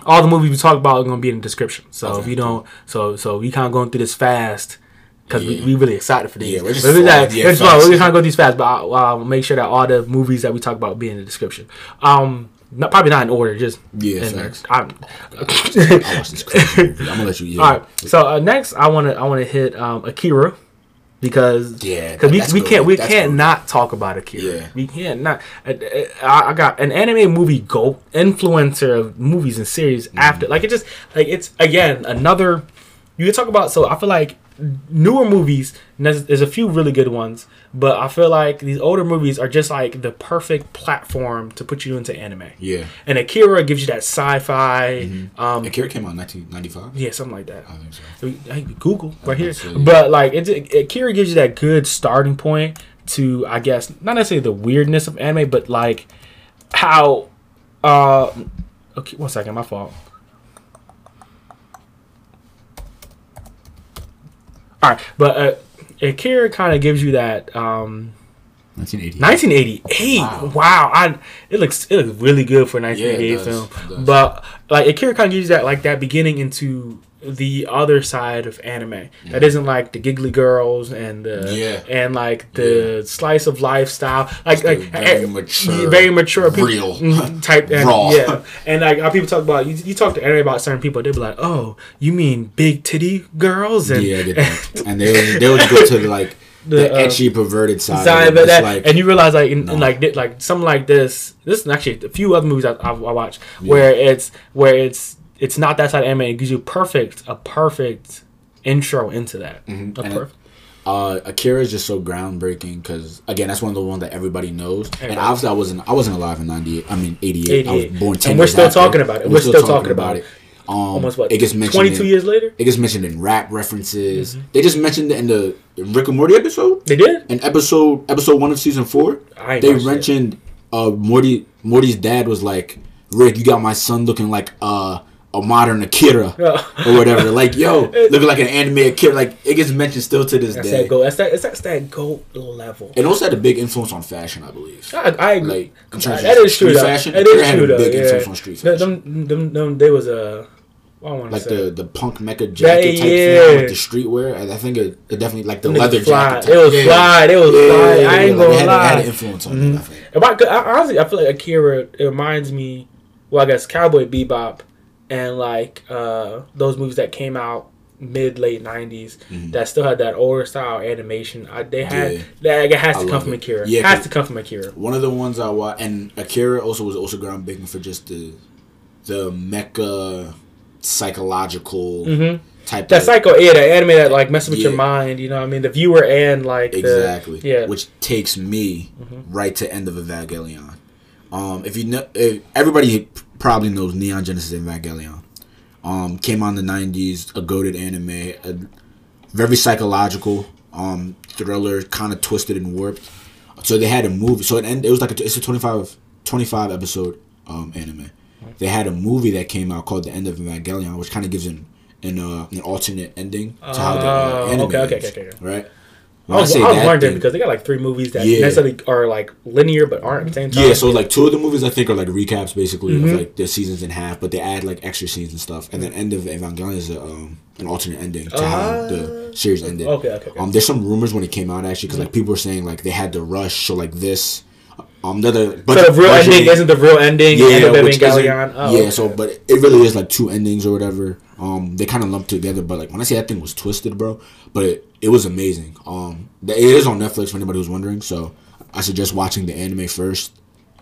[0.05, 1.85] all the movies we talk about are gonna be in the description.
[1.91, 4.79] So if you don't, so so we kind of going through this fast,
[5.33, 5.65] because Yeah.
[5.65, 6.55] we we really excited for these.
[6.55, 7.33] Yeah, we're just But we- flawed.
[7.33, 7.63] yeah, Yeah, we're just.
[7.63, 10.43] We're just gonna go these fast, but I'll, I'll make sure that all the movies
[10.43, 11.67] that we talk about be in the description.
[12.03, 14.23] Um, not, probably not in order, just Yeah.
[14.71, 14.91] I'm-
[15.41, 17.01] I this crazy movie.
[17.03, 17.47] I'm gonna let you.
[17.47, 17.63] Yeah.
[17.63, 17.83] All right.
[18.01, 20.55] So uh, next, I want to I want to hit um, Akira
[21.21, 22.69] because Yeah, because we, we good.
[22.69, 23.37] can't we That's can't good.
[23.37, 24.43] not talk about Akira.
[24.55, 24.67] Yeah.
[24.75, 25.41] We can't not.
[25.67, 30.19] I, I I got an anime movie go influencer of movies and series Mm-hmm.
[30.19, 32.63] after like it just like it's again another.
[33.19, 34.37] You can talk about so I feel like
[34.89, 35.75] newer movies.
[35.99, 39.49] There's, there's a few really good ones, but I feel like these older movies are
[39.49, 42.51] just like the perfect platform to put you into anime.
[42.59, 42.87] Yeah.
[43.07, 45.29] And Akira gives you that sci-fi.
[45.39, 46.97] Um, Akira came out in 1995.
[46.97, 47.65] yeah, something like that.
[47.69, 48.75] I think so.
[48.79, 49.53] Google right here.
[49.53, 53.93] say, But like it, it, Akira gives you that good starting point to I guess
[54.01, 56.07] not necessarily the weirdness of anime, but like
[56.73, 57.29] how
[57.85, 58.33] uh
[58.97, 59.93] okay one second, my fault.
[64.83, 65.55] Alright, but uh
[66.01, 68.13] Akira kind of gives you that um
[68.75, 69.21] 1980.
[69.21, 70.21] 1988.
[70.21, 70.53] Wow.
[70.55, 70.91] Wow.
[70.95, 71.19] I
[71.51, 73.47] it looks it looks really good for a 1988 Yeah, it does.
[73.47, 73.65] film.
[73.93, 74.05] It does.
[74.07, 78.47] But like Akira kind of gives you that like that beginning into the other side
[78.47, 81.83] of anime that isn't like the giggly girls and the Yeah.
[82.03, 86.95] and like the slice of lifestyle like like very eh, mature, very mature people, real,
[86.97, 88.11] Mhm, type and, raw.
[88.11, 91.01] yeah and like how people talk about you, you talk to anime about certain people
[91.03, 94.83] they'd be like oh you mean big titty girls and Yeah, did that.
[94.87, 96.35] and they would, they would go to like
[96.67, 98.05] the, The, uh, ecchi perverted side.
[98.05, 98.47] side of.
[98.47, 99.75] That, like, and you realize like in, No.
[99.75, 101.35] in like like something like this.
[101.45, 105.17] This is actually a few other movies I, I, I watch where it's where it's
[105.43, 106.23] it's not that side of anime.
[106.23, 108.23] It gives you perfect a perfect
[108.65, 109.63] intro into that.
[109.67, 110.01] A Mm-hmm.
[110.01, 110.31] And it- perf-
[110.85, 114.51] uh, Akira is just so groundbreaking because again, that's one of the ones that everybody
[114.51, 114.91] knows.
[115.01, 116.87] And obviously, I wasn't I wasn't alive in '98.
[116.91, 117.69] I mean '88.
[117.69, 118.01] I was 88.
[118.01, 118.31] born ten.
[118.33, 118.81] And we're still after.
[118.81, 119.25] talking about it.
[119.25, 120.25] And We're still talking about it.
[120.69, 121.75] Um, Almost what it gets mentioned.
[121.75, 122.53] twenty two in, years later.
[122.59, 124.35] It gets mentioned in rap references.
[124.35, 124.47] Mm-hmm.
[124.53, 126.85] They just mentioned it in the Rick and Morty episode.
[126.87, 127.31] They did.
[127.31, 130.41] In episode episode one of season four, I they mentioned
[130.73, 132.79] uh Morty Morty's dad was like,
[133.13, 135.01] Rick, you got my son looking like uh
[135.35, 136.35] a modern Akira
[136.87, 137.31] or whatever.
[137.33, 139.15] Like, yo, looking like an anime Akira.
[139.15, 140.83] Like it gets mentioned still to this That's day.
[140.83, 141.03] that goat.
[141.05, 141.31] That's that.
[141.31, 142.93] That's, that's that goat level.
[142.95, 144.93] It also had a big influence on fashion, I believe.
[144.95, 145.51] I, I agree.
[145.51, 146.71] Like, in terms that of is true.
[146.75, 147.67] street fashion, That Akira is had a true.
[147.69, 147.79] Though.
[147.79, 148.01] big Yeah.
[148.03, 148.79] influence on street fashion.
[149.05, 150.47] them, them, them, there was a.
[151.01, 151.57] Want to Like say.
[151.57, 153.47] the the punk mecha jacket type yeah.
[153.47, 154.37] thing with the streetwear.
[154.41, 156.29] And I think it, it definitely like the niggas leather fly.
[156.35, 156.47] jacket.
[156.47, 156.55] Type.
[156.55, 156.85] It was Yeah.
[156.85, 157.25] fly.
[157.25, 157.97] It was Yeah, fly.
[157.97, 158.85] yeah, I ain't like, gonna it had, lie.
[158.85, 159.57] It had an influence on it.
[159.75, 159.99] I think.
[160.01, 160.17] Mm-hmm.
[160.19, 161.79] If I could, I, honestly, I feel like Akira.
[161.99, 162.87] It reminds me,
[163.31, 164.61] well, I guess Cowboy Bebop,
[165.13, 167.69] and like uh, those movies that came out
[168.01, 169.19] mid late '90s
[169.53, 171.47] that still had that older style animation.
[171.49, 172.45] I, they had Mm-hmm.
[172.45, 172.59] Yeah.
[172.63, 172.73] that.
[172.73, 173.37] It has I to come from it.
[173.45, 173.69] Akira.
[173.69, 174.73] Yeah, has to come from Akira.
[174.73, 178.33] One of the ones I watched, and Akira also was also groundbreaking for just the
[179.05, 180.35] the mecha
[180.81, 182.05] psychological
[182.67, 182.89] type.
[182.89, 185.21] That of, psycho, yeah, that anime that like messes with your mind.
[185.21, 187.41] You know, what I mean, the viewer and like exactly.
[187.41, 188.93] the, yeah, Which takes me
[189.29, 190.77] right to end of Evangelion.
[191.31, 193.09] Um, if you know, if, everybody
[193.43, 195.23] probably knows Neon Genesis Evangelion.
[195.83, 198.09] Um, came on in the '90s, a goaded anime,
[198.45, 198.57] a
[199.31, 203.03] very psychological um thriller, kind of twisted and warped.
[203.65, 204.45] So they had a movie.
[204.45, 208.11] So it end, it was like a, it's a 25, 25 episode um anime.
[208.59, 211.31] They had a movie that came out called The End of Evangelion, which kind of
[211.33, 211.67] gives an
[212.05, 215.29] an, uh, an alternate ending to how the uh, Oh, anime okay, okay, ends, okay,
[215.29, 215.39] okay.
[215.41, 215.67] right?
[216.29, 218.41] I was, I was that wondering thing- because they got like three movies that Yeah.
[218.41, 220.69] necessarily are like linear but aren't at the same time.
[220.69, 223.09] Yeah, so like two of the movies I think are like recaps basically Mm-hmm.
[223.09, 225.69] of like the seasons in half, but they add like extra scenes and stuff.
[225.73, 229.63] And then end of Evangelion is a, um, an alternate ending to how the series
[229.63, 229.87] ended.
[229.89, 229.93] Ah.
[229.93, 230.39] Okay, okay, okay.
[230.41, 232.83] Um, there's some rumors when it came out actually because like people were saying like
[232.83, 234.45] they had to rush so like this.
[235.05, 237.39] Um, another but so the real ending isn't the real ending.
[237.39, 238.47] yeah, of which Oh, yeah.
[238.69, 238.91] okay.
[238.91, 241.19] So, but it really is like two endings or whatever.
[241.39, 242.63] Um, they kind of lumped together.
[242.63, 244.21] But like when I say that thing was twisted, bro,
[244.53, 245.77] but it, it was amazing.
[245.87, 248.01] Um, it is on Netflix for anybody who's wondering.
[248.01, 248.35] So
[248.73, 250.39] I suggest watching the anime first.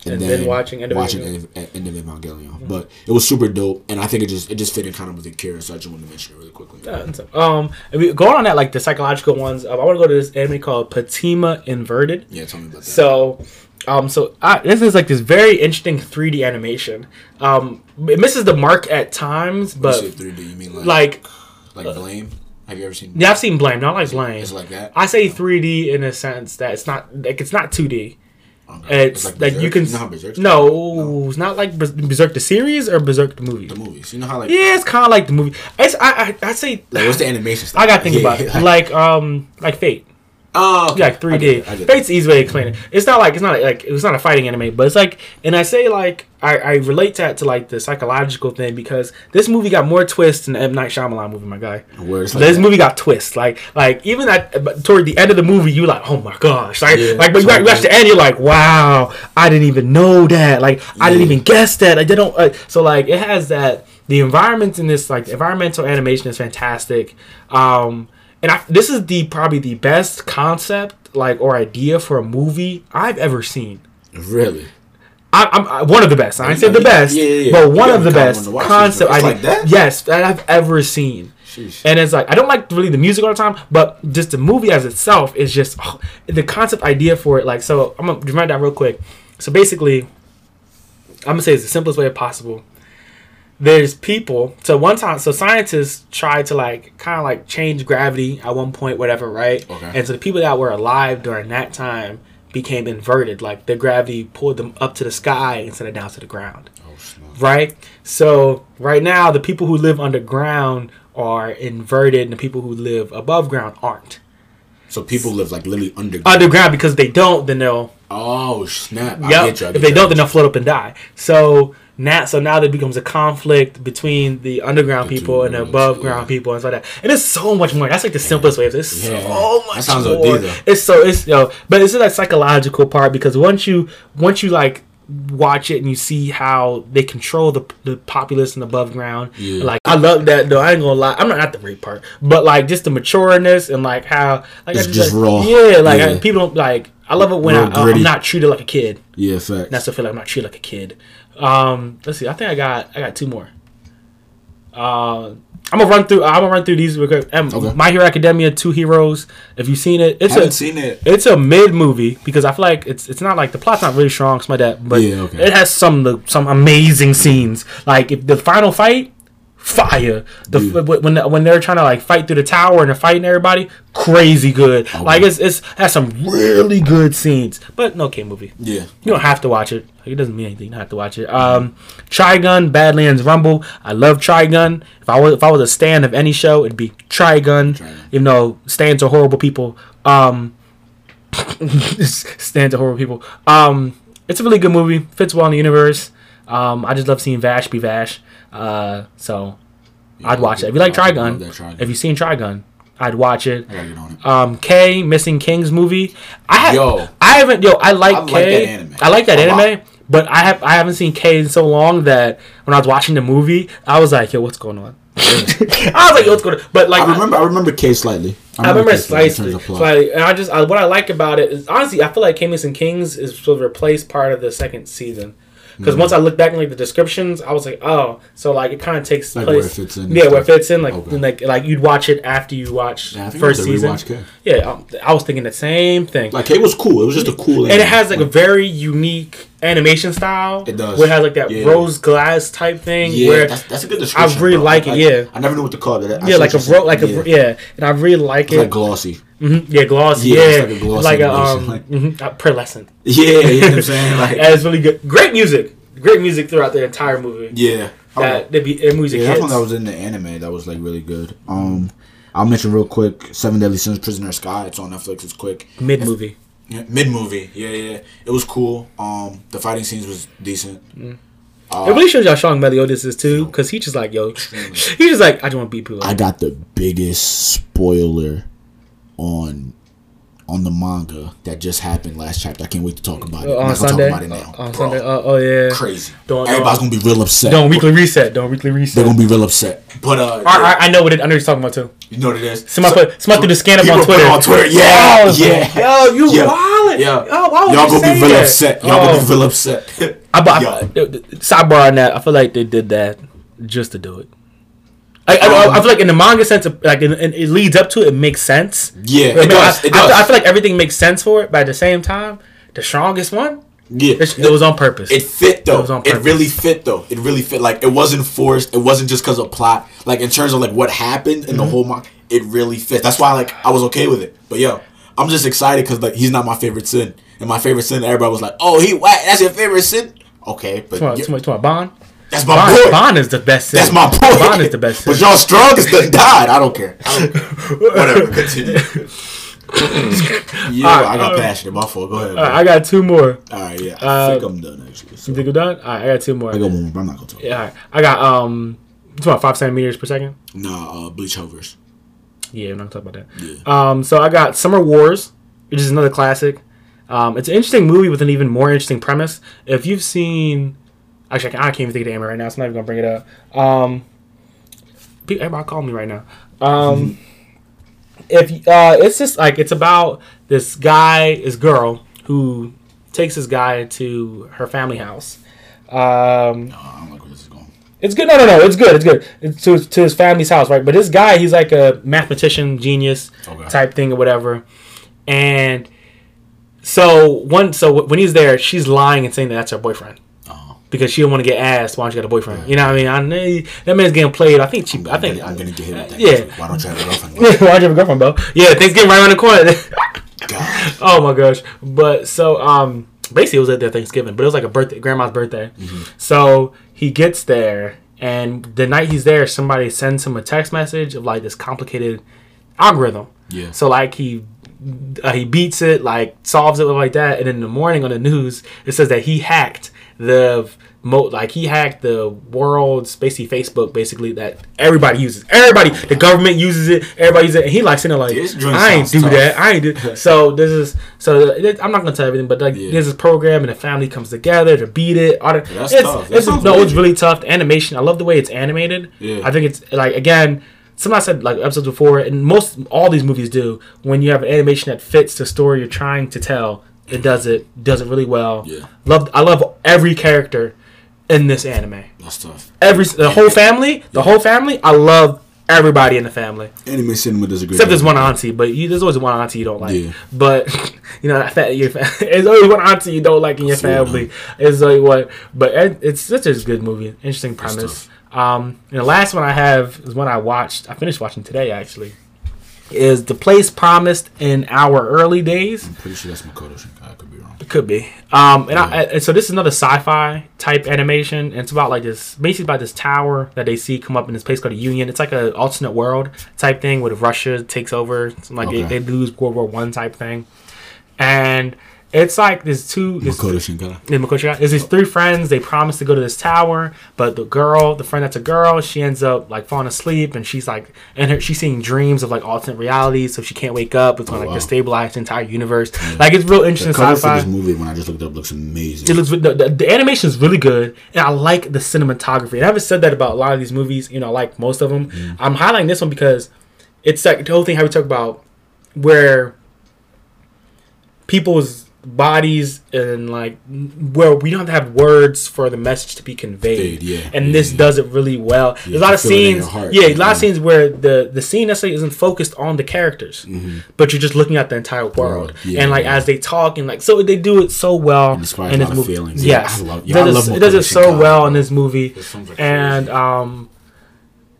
[0.06, 1.74] And then watching End of watching Evangelion.
[1.74, 4.74] End of, Evangelion, but it was super dope, and I think it just it just
[4.74, 6.80] fit in kind of with Akira, so I just wanted to mention it really quickly.
[6.82, 9.66] Yeah, um, we, going on that like the psychological ones.
[9.66, 12.24] Um, I want to go to this anime called Patema Inverted.
[12.30, 12.84] Yeah, tell me about that.
[12.86, 13.44] So,
[13.88, 17.06] um, so I, this is like this very interesting 3D animation.
[17.40, 21.26] Um, it misses the mark at times, you but say 3D, you mean like like
[21.86, 22.30] like Blame?
[22.68, 23.12] Have you ever seen?
[23.16, 24.42] yeah, I've seen Blame, not like Blame.
[24.42, 24.92] It's like that.
[24.94, 28.16] I say 3D in a sense that it's not like it's not 2D.
[28.70, 29.06] Okay.
[29.08, 29.72] It's, like, you Berserk?
[29.72, 33.66] can know how Berserk's no, it's not like Berserk the series or Berserk the movie.
[33.66, 34.12] the movies.
[34.12, 35.58] You know how like Yeah, it's kind of like the movie.
[35.76, 37.66] It's I I, I say like what's the animation?
[37.66, 37.82] Style?
[37.82, 38.54] I gotta think Yeah, about it.
[38.62, 40.06] Like um like Fate.
[40.52, 40.98] Oh, okay.
[41.00, 41.32] Yeah, like 3D.
[41.32, 41.86] I get I get.
[41.86, 42.76] Fate's easy way to explain it.
[42.90, 45.54] It's not like it's not like it's not a fighting anime, but it's like, and
[45.54, 49.70] I say like I, I relate that to like the psychological thing because this movie
[49.70, 51.84] got more twists than the M Night Shyamalan movie, my guy.
[51.98, 52.60] Where like this that.
[52.60, 55.86] movie got twists, like like even at but toward the end of the movie, you
[55.86, 59.14] like, oh my gosh, like Yeah, like but you watch- the end, you're like, wow,
[59.36, 62.82] I didn't even know that, like I didn't even guess that, I don't, uh, so
[62.82, 67.14] like it has that the environment in this like the environmental animation is fantastic,
[67.50, 68.08] um,
[68.42, 72.84] and I, this is the probably the best concept like or idea for a movie
[72.92, 73.80] I've ever seen.
[74.12, 74.66] Really?
[75.32, 76.40] I, I'm I, one of the best.
[76.40, 77.52] I Yeah, said the best, yeah, yeah, yeah.
[77.52, 79.28] but one of the best wanna watch this, concept idea.
[79.30, 79.68] like that?
[79.68, 81.32] Yes, that I've ever seen.
[81.46, 81.82] Sheesh.
[81.84, 84.38] And it's like I don't like really the music all the time, but just the
[84.38, 87.46] movie as itself is just oh, the concept idea for it.
[87.46, 89.00] Like so, I'm gonna remind that real quick.
[89.38, 92.62] So basically, I'm gonna say it's the simplest way possible.
[93.60, 94.56] There's people.
[94.64, 98.72] So one time, so scientists tried to like kind of like change gravity at one
[98.72, 99.68] point, whatever, right?
[99.70, 99.92] Okay.
[99.94, 102.20] And so the people that were alive during that time
[102.52, 103.42] became inverted.
[103.42, 106.70] Like the gravity pulled them up to the sky instead of down to the ground
[106.86, 106.96] Oh,
[107.38, 107.76] right?
[108.02, 113.12] So right now, the people who live underground are inverted, and the people who live
[113.12, 114.20] above ground aren't.
[114.88, 116.26] So people live like literally underground.
[116.42, 119.22] Underground because they don't, then they'll oh snap!
[119.22, 119.44] I yep.
[119.46, 119.94] get you, If they you.
[119.94, 120.94] don't, then they'll float up and die.
[121.14, 125.62] So now, so now there becomes a conflict between the underground The people and the
[125.62, 126.02] above yeah.
[126.02, 126.90] ground people and stuff like that.
[127.02, 127.90] And it's so much more.
[127.90, 128.66] That's like the simplest way.
[128.66, 128.92] of this.
[128.92, 129.20] It's Yeah.
[129.22, 130.38] so much That sounds more.
[130.38, 130.54] Though.
[130.64, 134.48] It's so it's you know, but it's that psychological part because once you once you
[134.48, 134.82] like
[135.30, 139.32] watch it and you see how they control the the populace and above ground.
[139.36, 139.64] Yeah.
[139.64, 140.60] Like I love that though.
[140.60, 141.14] I ain't gonna lie.
[141.18, 144.76] I'm not not the rape part, but like just the matureness and like how like
[144.76, 145.42] It's I just like, raw.
[145.42, 146.10] Yeah, like Yeah.
[146.12, 146.90] I, people don't like.
[147.08, 149.00] I love it when Real I, I'm not treated like a kid.
[149.16, 149.68] Yeah, facts.
[149.70, 150.96] That's the feel like I'm not treated like a kid.
[151.38, 152.28] Um, let's see.
[152.28, 153.48] I think I got I got two more.
[154.72, 155.34] Uh,
[155.72, 156.24] I'm gonna run through.
[156.24, 157.28] I'm gonna run through these real quick.
[157.32, 157.72] Um, Okay.
[157.74, 159.26] My Hero Academia, Two Heroes.
[159.56, 161.00] If you've seen it, it's a seen it.
[161.04, 163.94] it's a mid movie because I feel like it's it's not like the plot's not
[163.94, 164.88] really strong, something like that.
[164.88, 165.44] But Yeah, okay.
[165.46, 167.64] it has some some amazing scenes.
[167.86, 169.12] Like if the final fight,
[169.56, 170.24] fire.
[170.48, 170.80] The Yeah.
[170.80, 174.52] when when they're trying to like fight through the tower and they're fighting everybody, crazy
[174.52, 174.92] good.
[175.00, 177.60] Like it's it's has some really good scenes.
[177.76, 178.52] But no K movie.
[178.58, 178.84] Yeah.
[179.02, 179.86] You don't have to watch it.
[180.12, 180.66] It doesn't mean anything.
[180.66, 181.26] You don't have to watch it.
[181.32, 181.74] Um,
[182.08, 183.64] Trigun, Badlands Rumble.
[183.84, 184.82] I love Trigun.
[185.00, 187.76] If I was if I was a stan of any show, it'd be Trigun.
[187.76, 187.96] Trigun.
[188.12, 189.76] Even though stans are horrible people.
[190.04, 190.54] Um,
[191.32, 193.22] stans are horrible people.
[193.46, 193.98] Um,
[194.28, 195.00] it's a really good movie.
[195.00, 196.10] Fits well in the universe.
[196.48, 198.20] Um, I just love seeing Vash be Vash.
[198.52, 199.58] Uh, so
[200.24, 200.68] I'd watch it.
[200.68, 201.80] If you like Trigun, Trigun.
[201.80, 202.62] if you've seen Trigun,
[202.98, 203.66] I'd watch it.
[203.70, 204.26] I gotta get on it.
[204.26, 206.14] Um, K Missing Kings movie.
[206.48, 207.08] I have, Yo.
[207.20, 207.62] I haven't.
[207.62, 208.64] Yo, I like I like K.
[208.66, 208.96] that anime.
[209.00, 209.80] I like that anime.
[210.10, 213.14] But I have I haven't seen K in so long that when I was watching
[213.14, 214.96] the movie, I was like, yo, what's going on?
[215.16, 216.66] I was like, yo, what's going on?
[216.72, 217.36] But like, I remember.
[217.36, 218.36] I remember K slightly.
[218.58, 221.38] I remember slightly in slightly, of slightly, and I just I, what I like about
[221.38, 224.40] it is honestly, I feel like K and Kings is supposed to replace part of
[224.40, 225.36] the second season.
[225.78, 225.98] Because Mm.
[225.98, 228.80] once I looked back in like the descriptions, I was like, oh, so like it
[228.80, 229.66] kind of takes Like where place.
[229.78, 231.16] it fits in yeah, where it fits in, like Okay.
[231.16, 233.98] like like you'd watch it after you watch Yeah, I first I season.
[234.44, 236.30] Yeah, um, I was thinking the same thing.
[236.32, 237.02] Like it was cool.
[237.02, 237.64] It was just a cool.
[237.64, 240.64] and it has like a very unique animation style.
[240.66, 240.98] It does.
[240.98, 241.64] Where it has like that Yeah.
[241.66, 243.12] rose glass type thing.
[243.12, 244.38] Yeah, where that's, that's a good description.
[244.38, 244.64] I really bro.
[244.64, 245.24] like it, yeah.
[245.34, 246.22] I never knew what to call it.
[246.22, 247.56] I yeah, like a ro- like a yeah.
[247.76, 248.58] and I really like It's it.
[248.58, 249.20] like glossy.
[249.40, 250.28] Hmm Yeah, glossy.
[250.28, 252.88] Yeah, Yeah, like a glossy like a um, like- mhm, uh, pearlescent.
[253.04, 254.18] Yeah, you know what I'm saying?
[254.22, 255.00] Like, it's really good.
[255.08, 255.74] Great music.
[256.00, 257.50] Great music throughout the entire movie.
[257.54, 257.90] yeah.
[258.16, 259.50] That the, the music Yeah, hits.
[259.52, 261.36] that was in the anime that was like really good.
[261.48, 261.90] Um,
[262.34, 264.66] I'll mention real quick Seven Deadly Sins: Prisoner of Sky.
[264.66, 265.24] It's on Netflix.
[265.24, 265.68] It's quick.
[265.80, 266.36] Mid movie.
[266.68, 267.50] Yeah, Mid movie.
[267.54, 267.98] Yeah, yeah.
[268.26, 268.88] It was cool.
[268.98, 270.82] Um, the fighting scenes was decent.
[271.72, 274.32] Uh, it really shows y'all strong Meliodas is too, because he just like yo,
[274.98, 276.02] he just like I just want to beat people.
[276.02, 278.44] I got the biggest spoiler
[279.20, 279.74] on
[280.48, 282.64] on the manga that just happened last chapter.
[282.64, 283.50] I can't wait to talk about it.
[283.50, 284.08] Uh, on Sunday.
[284.10, 284.52] talk about it now.
[284.58, 284.98] on Bro, Sunday.
[284.98, 285.70] Uh, oh yeah.
[285.72, 286.12] Crazy.
[286.26, 287.52] Don't- Everybody's don't- gonna be real upset.
[287.52, 288.34] Don't weekly reset.
[288.34, 288.94] Don't weekly reset.
[288.96, 289.84] They're gonna be real upset.
[290.02, 291.20] But uh, I, I, I know what it.
[291.20, 291.90] I know you're talking about too.
[292.08, 292.64] you know what it is.
[292.68, 294.26] Somebody put somebody threw the scan up on Twitter.
[294.26, 294.66] on Twitter.
[294.66, 296.06] Yeah, Oh, yeah.
[296.08, 296.46] Yo, you Yeah.
[296.46, 296.98] wildin'.
[296.98, 297.24] Yeah.
[297.30, 298.42] Oh, why would Y'all you gonna say be real that?
[298.42, 298.82] upset.
[298.82, 299.06] Y'all Oh.
[299.12, 299.88] gonna be real upset.
[300.34, 300.82] I, I, I,
[301.38, 302.16] sidebar on that.
[302.16, 303.20] I feel like they did that
[303.66, 304.28] just to do it.
[305.30, 307.90] I, I, Um, I feel like in the manga sense, like it, it leads up
[307.90, 308.92] to it, it makes sense.
[309.02, 309.84] Yeah, I, it does.
[309.84, 311.74] I, It I feel- I feel like everything makes sense for it, but at the
[311.74, 312.38] same time,
[312.74, 313.62] the strongest one,
[313.92, 315.10] yeah, it, it was on purpose.
[315.10, 315.78] It fit though.
[315.78, 317.04] It was on It, really fit though.
[317.10, 317.60] It really fit.
[317.60, 318.72] Like it wasn't forced.
[318.74, 319.88] It wasn't just because of plot.
[320.06, 321.70] Like in terms of like what happened in the Mm-hmm.
[321.70, 323.02] whole manga, it really fit.
[323.02, 324.36] That's why like I was okay with it.
[324.48, 324.80] But yo,
[325.18, 327.14] I'm just excited because like he's not my favorite sin.
[327.40, 329.18] And my favorite sin, everybody was like, "Oh, he whack.
[329.24, 330.12] That's your favorite sin."
[330.46, 331.90] Okay, but on, yeah, come on, come on, Ban.
[332.30, 332.90] That's my Ban, boy.
[332.90, 333.72] Ban is the best.
[333.72, 334.18] That's my boy.
[334.20, 335.04] Ban is the best.
[335.04, 335.26] But sin.
[335.26, 336.48] y'all strongest done died.
[336.48, 336.96] I don't care.
[337.04, 337.78] I don't care.
[337.78, 338.32] Whatever.
[338.32, 339.08] Continue.
[340.72, 341.72] Yeah, Alright, I got uh, passionate.
[341.72, 342.10] My fault.
[342.10, 342.30] Go ahead.
[342.30, 343.38] All right, I got two more.
[343.52, 343.98] All right, yeah.
[344.00, 345.16] I uh, think I'm done actually.
[345.16, 345.30] So.
[345.30, 345.80] You think we're done?
[345.80, 346.50] All right, I got two more.
[346.50, 347.42] I got one more, but I'm not gonna talk.
[347.42, 347.74] Yeah, all right.
[347.92, 348.78] I got um,
[349.16, 350.36] it's about five centimeters per second.
[350.54, 351.76] Nah, uh, Bleach Hovers.
[352.52, 353.44] Yeah, I'm not gonna talk about that.
[353.44, 353.90] Yeah.
[353.90, 355.32] Um, so I got Summer Wars,
[355.68, 356.62] which is another classic.
[357.08, 359.40] Um, it's an interesting movie with an even more interesting premise.
[359.66, 360.76] If you've seen,
[361.30, 362.64] actually, I can't, I can't even think of the name right now, so I'm not
[362.66, 363.56] even gonna bring it up.
[363.56, 364.04] Um,
[365.30, 366.24] everybody call me right now.
[366.60, 367.18] Um,
[368.28, 372.72] if uh, it's just like it's about this guy, this girl who
[373.12, 375.38] takes this guy to her family house.
[375.88, 377.66] Um, No, I don't like where this is going.
[378.00, 378.28] it's good.
[378.28, 378.58] No, no, no.
[378.60, 378.94] It's good.
[378.94, 379.26] It's good.
[379.40, 380.84] It's to, to his family's house, right?
[380.84, 383.68] But this guy, he's like a mathematician genius Okay.
[383.68, 384.64] type thing or whatever.
[385.26, 385.88] And
[386.82, 390.20] so one, so when he's there, she's lying and saying that that's her boyfriend
[390.90, 392.68] because she don't want to get asked why don't you got a boyfriend.
[392.68, 393.06] You know what I mean?
[393.06, 394.60] I know that man's getting played.
[394.60, 395.02] I think she.
[395.08, 395.42] I think.
[395.42, 396.20] I'm gonna get hit with that.
[396.20, 396.56] Yeah.
[396.58, 397.36] Why don't you have a girlfriend?
[397.38, 398.34] why don't you have a girlfriend, bro?
[398.54, 399.72] Yeah, things getting right around the corner.
[401.02, 401.62] Oh my gosh!
[401.82, 404.98] But so um, basically it was at their Thanksgiving, but it was like a birthday,
[404.98, 405.70] grandma's birthday.
[406.16, 411.14] So he gets there, and the night he's there, somebody sends him a text message
[411.14, 412.22] of like this complicated
[412.78, 413.28] algorithm.
[413.48, 413.70] Yeah.
[413.70, 414.44] So like he
[415.22, 418.18] uh, he beats it, like solves it like that, and in the morning on the
[418.18, 419.89] news it says that he hacked
[420.20, 420.70] the
[421.02, 425.46] mo like he hacked the world's basically Facebook basically that everybody uses.
[425.48, 427.04] Everybody, the government uses it.
[427.16, 427.62] Everybody uses it.
[427.64, 429.30] And he like sitting there like I ain't do tough.
[429.30, 429.58] that.
[429.58, 429.94] I ain't do.
[430.16, 432.90] So this is so I'm not gonna tell everything, but like Yeah.
[432.92, 435.40] there's this program and the family comes together to beat it.
[435.40, 436.28] All the, That's it's, tough.
[436.28, 437.40] That It's, sounds no, it's really tough.
[437.40, 439.10] The animation, I love the way it's animated.
[439.20, 439.40] Yeah.
[439.42, 440.62] I think it's like again.
[440.96, 443.80] Somebody said like episodes before, and most all these movies do.
[444.02, 447.46] When you have an animation that fits the story you're trying to tell, it does
[447.46, 448.64] it does it really well.
[448.66, 448.86] Yeah.
[449.04, 450.74] Love I love every character
[451.28, 452.04] in this anime.
[452.18, 452.72] That's tough.
[452.80, 454.82] Every the whole family, the whole family.
[454.82, 456.70] I love everybody in the family.
[456.86, 459.60] Anime cinema does a great Except there's one auntie, but you, there's always one auntie
[459.60, 459.94] you don't like.
[459.94, 460.12] Yeah.
[460.32, 460.68] But
[461.22, 463.76] you know, that fa- your fa- there's always one auntie you don't like in your
[463.76, 464.30] Swear family.
[464.58, 468.08] It's like what, but it, it's such a good movie, interesting premise.
[468.32, 470.90] Um, and the last one I have is one I watched.
[470.90, 472.12] I finished watching today actually.
[472.90, 475.86] Is the place promised in our early days?
[475.86, 476.99] I'm pretty sure that's Makoto Shinkai.
[477.70, 478.04] Could be wrong.
[478.04, 478.36] It could be.
[478.36, 481.46] Um, and, I, and so this is another sci-fi type animation.
[481.46, 484.34] And it's about like this, basically about this tower that they see come up in
[484.34, 485.08] this place called the Union.
[485.08, 488.30] It's like a alternate world type thing where Russia takes over.
[488.30, 488.82] Something like Okay.
[488.82, 490.46] they, they lose World War One type thing.
[491.18, 491.76] And
[492.12, 493.20] it's like there's two.
[493.20, 494.10] There's, Makoto Shinkai.
[494.10, 494.58] yeah, Makoto Shinkai.
[494.58, 495.48] There's these three friends.
[495.48, 498.80] They promise to go to this tower, but the girl, the friend that's a girl,
[498.80, 502.30] she ends up like falling asleep, and she's like, and her, she's seeing dreams of
[502.30, 504.18] like alternate realities, so she can't wake up.
[504.18, 504.56] It's gonna like wow.
[504.56, 505.92] destabilize the entire universe.
[506.18, 507.36] Like it's real interesting The sci-fi.
[507.36, 509.08] this movie, when I just looked it up, looks amazing.
[509.08, 512.54] It looks the, the, the animation is really good, and I like the cinematography.
[512.54, 514.10] And I haven't said that about a lot of these movies.
[514.10, 515.10] You know, I like most of them.
[515.10, 515.36] Mm.
[515.38, 516.50] I'm highlighting this one because
[517.04, 518.44] it's like the whole thing how we talk about
[518.94, 519.54] where
[521.28, 527.02] people's bodies and like where we don't have words for the message to be conveyed.
[527.02, 527.78] Yeah, and yeah, this yeah.
[527.78, 528.76] does it really well.
[528.86, 530.30] There's a lot of feel it in your scenes, heart, yeah, a lot yeah.
[530.32, 533.46] of scenes where the the scene necessarily isn't focused on the characters,
[533.96, 535.54] but you're just looking at the entire world.
[535.64, 536.16] Yeah, and like yeah.
[536.16, 539.14] as they talk and like so they do it so well in this movie.
[539.14, 539.44] feelings.
[539.44, 541.70] Yeah, Yes, I love- it yeah, does, it, it does it so well in this
[541.70, 542.14] movie.
[542.58, 543.68] And um,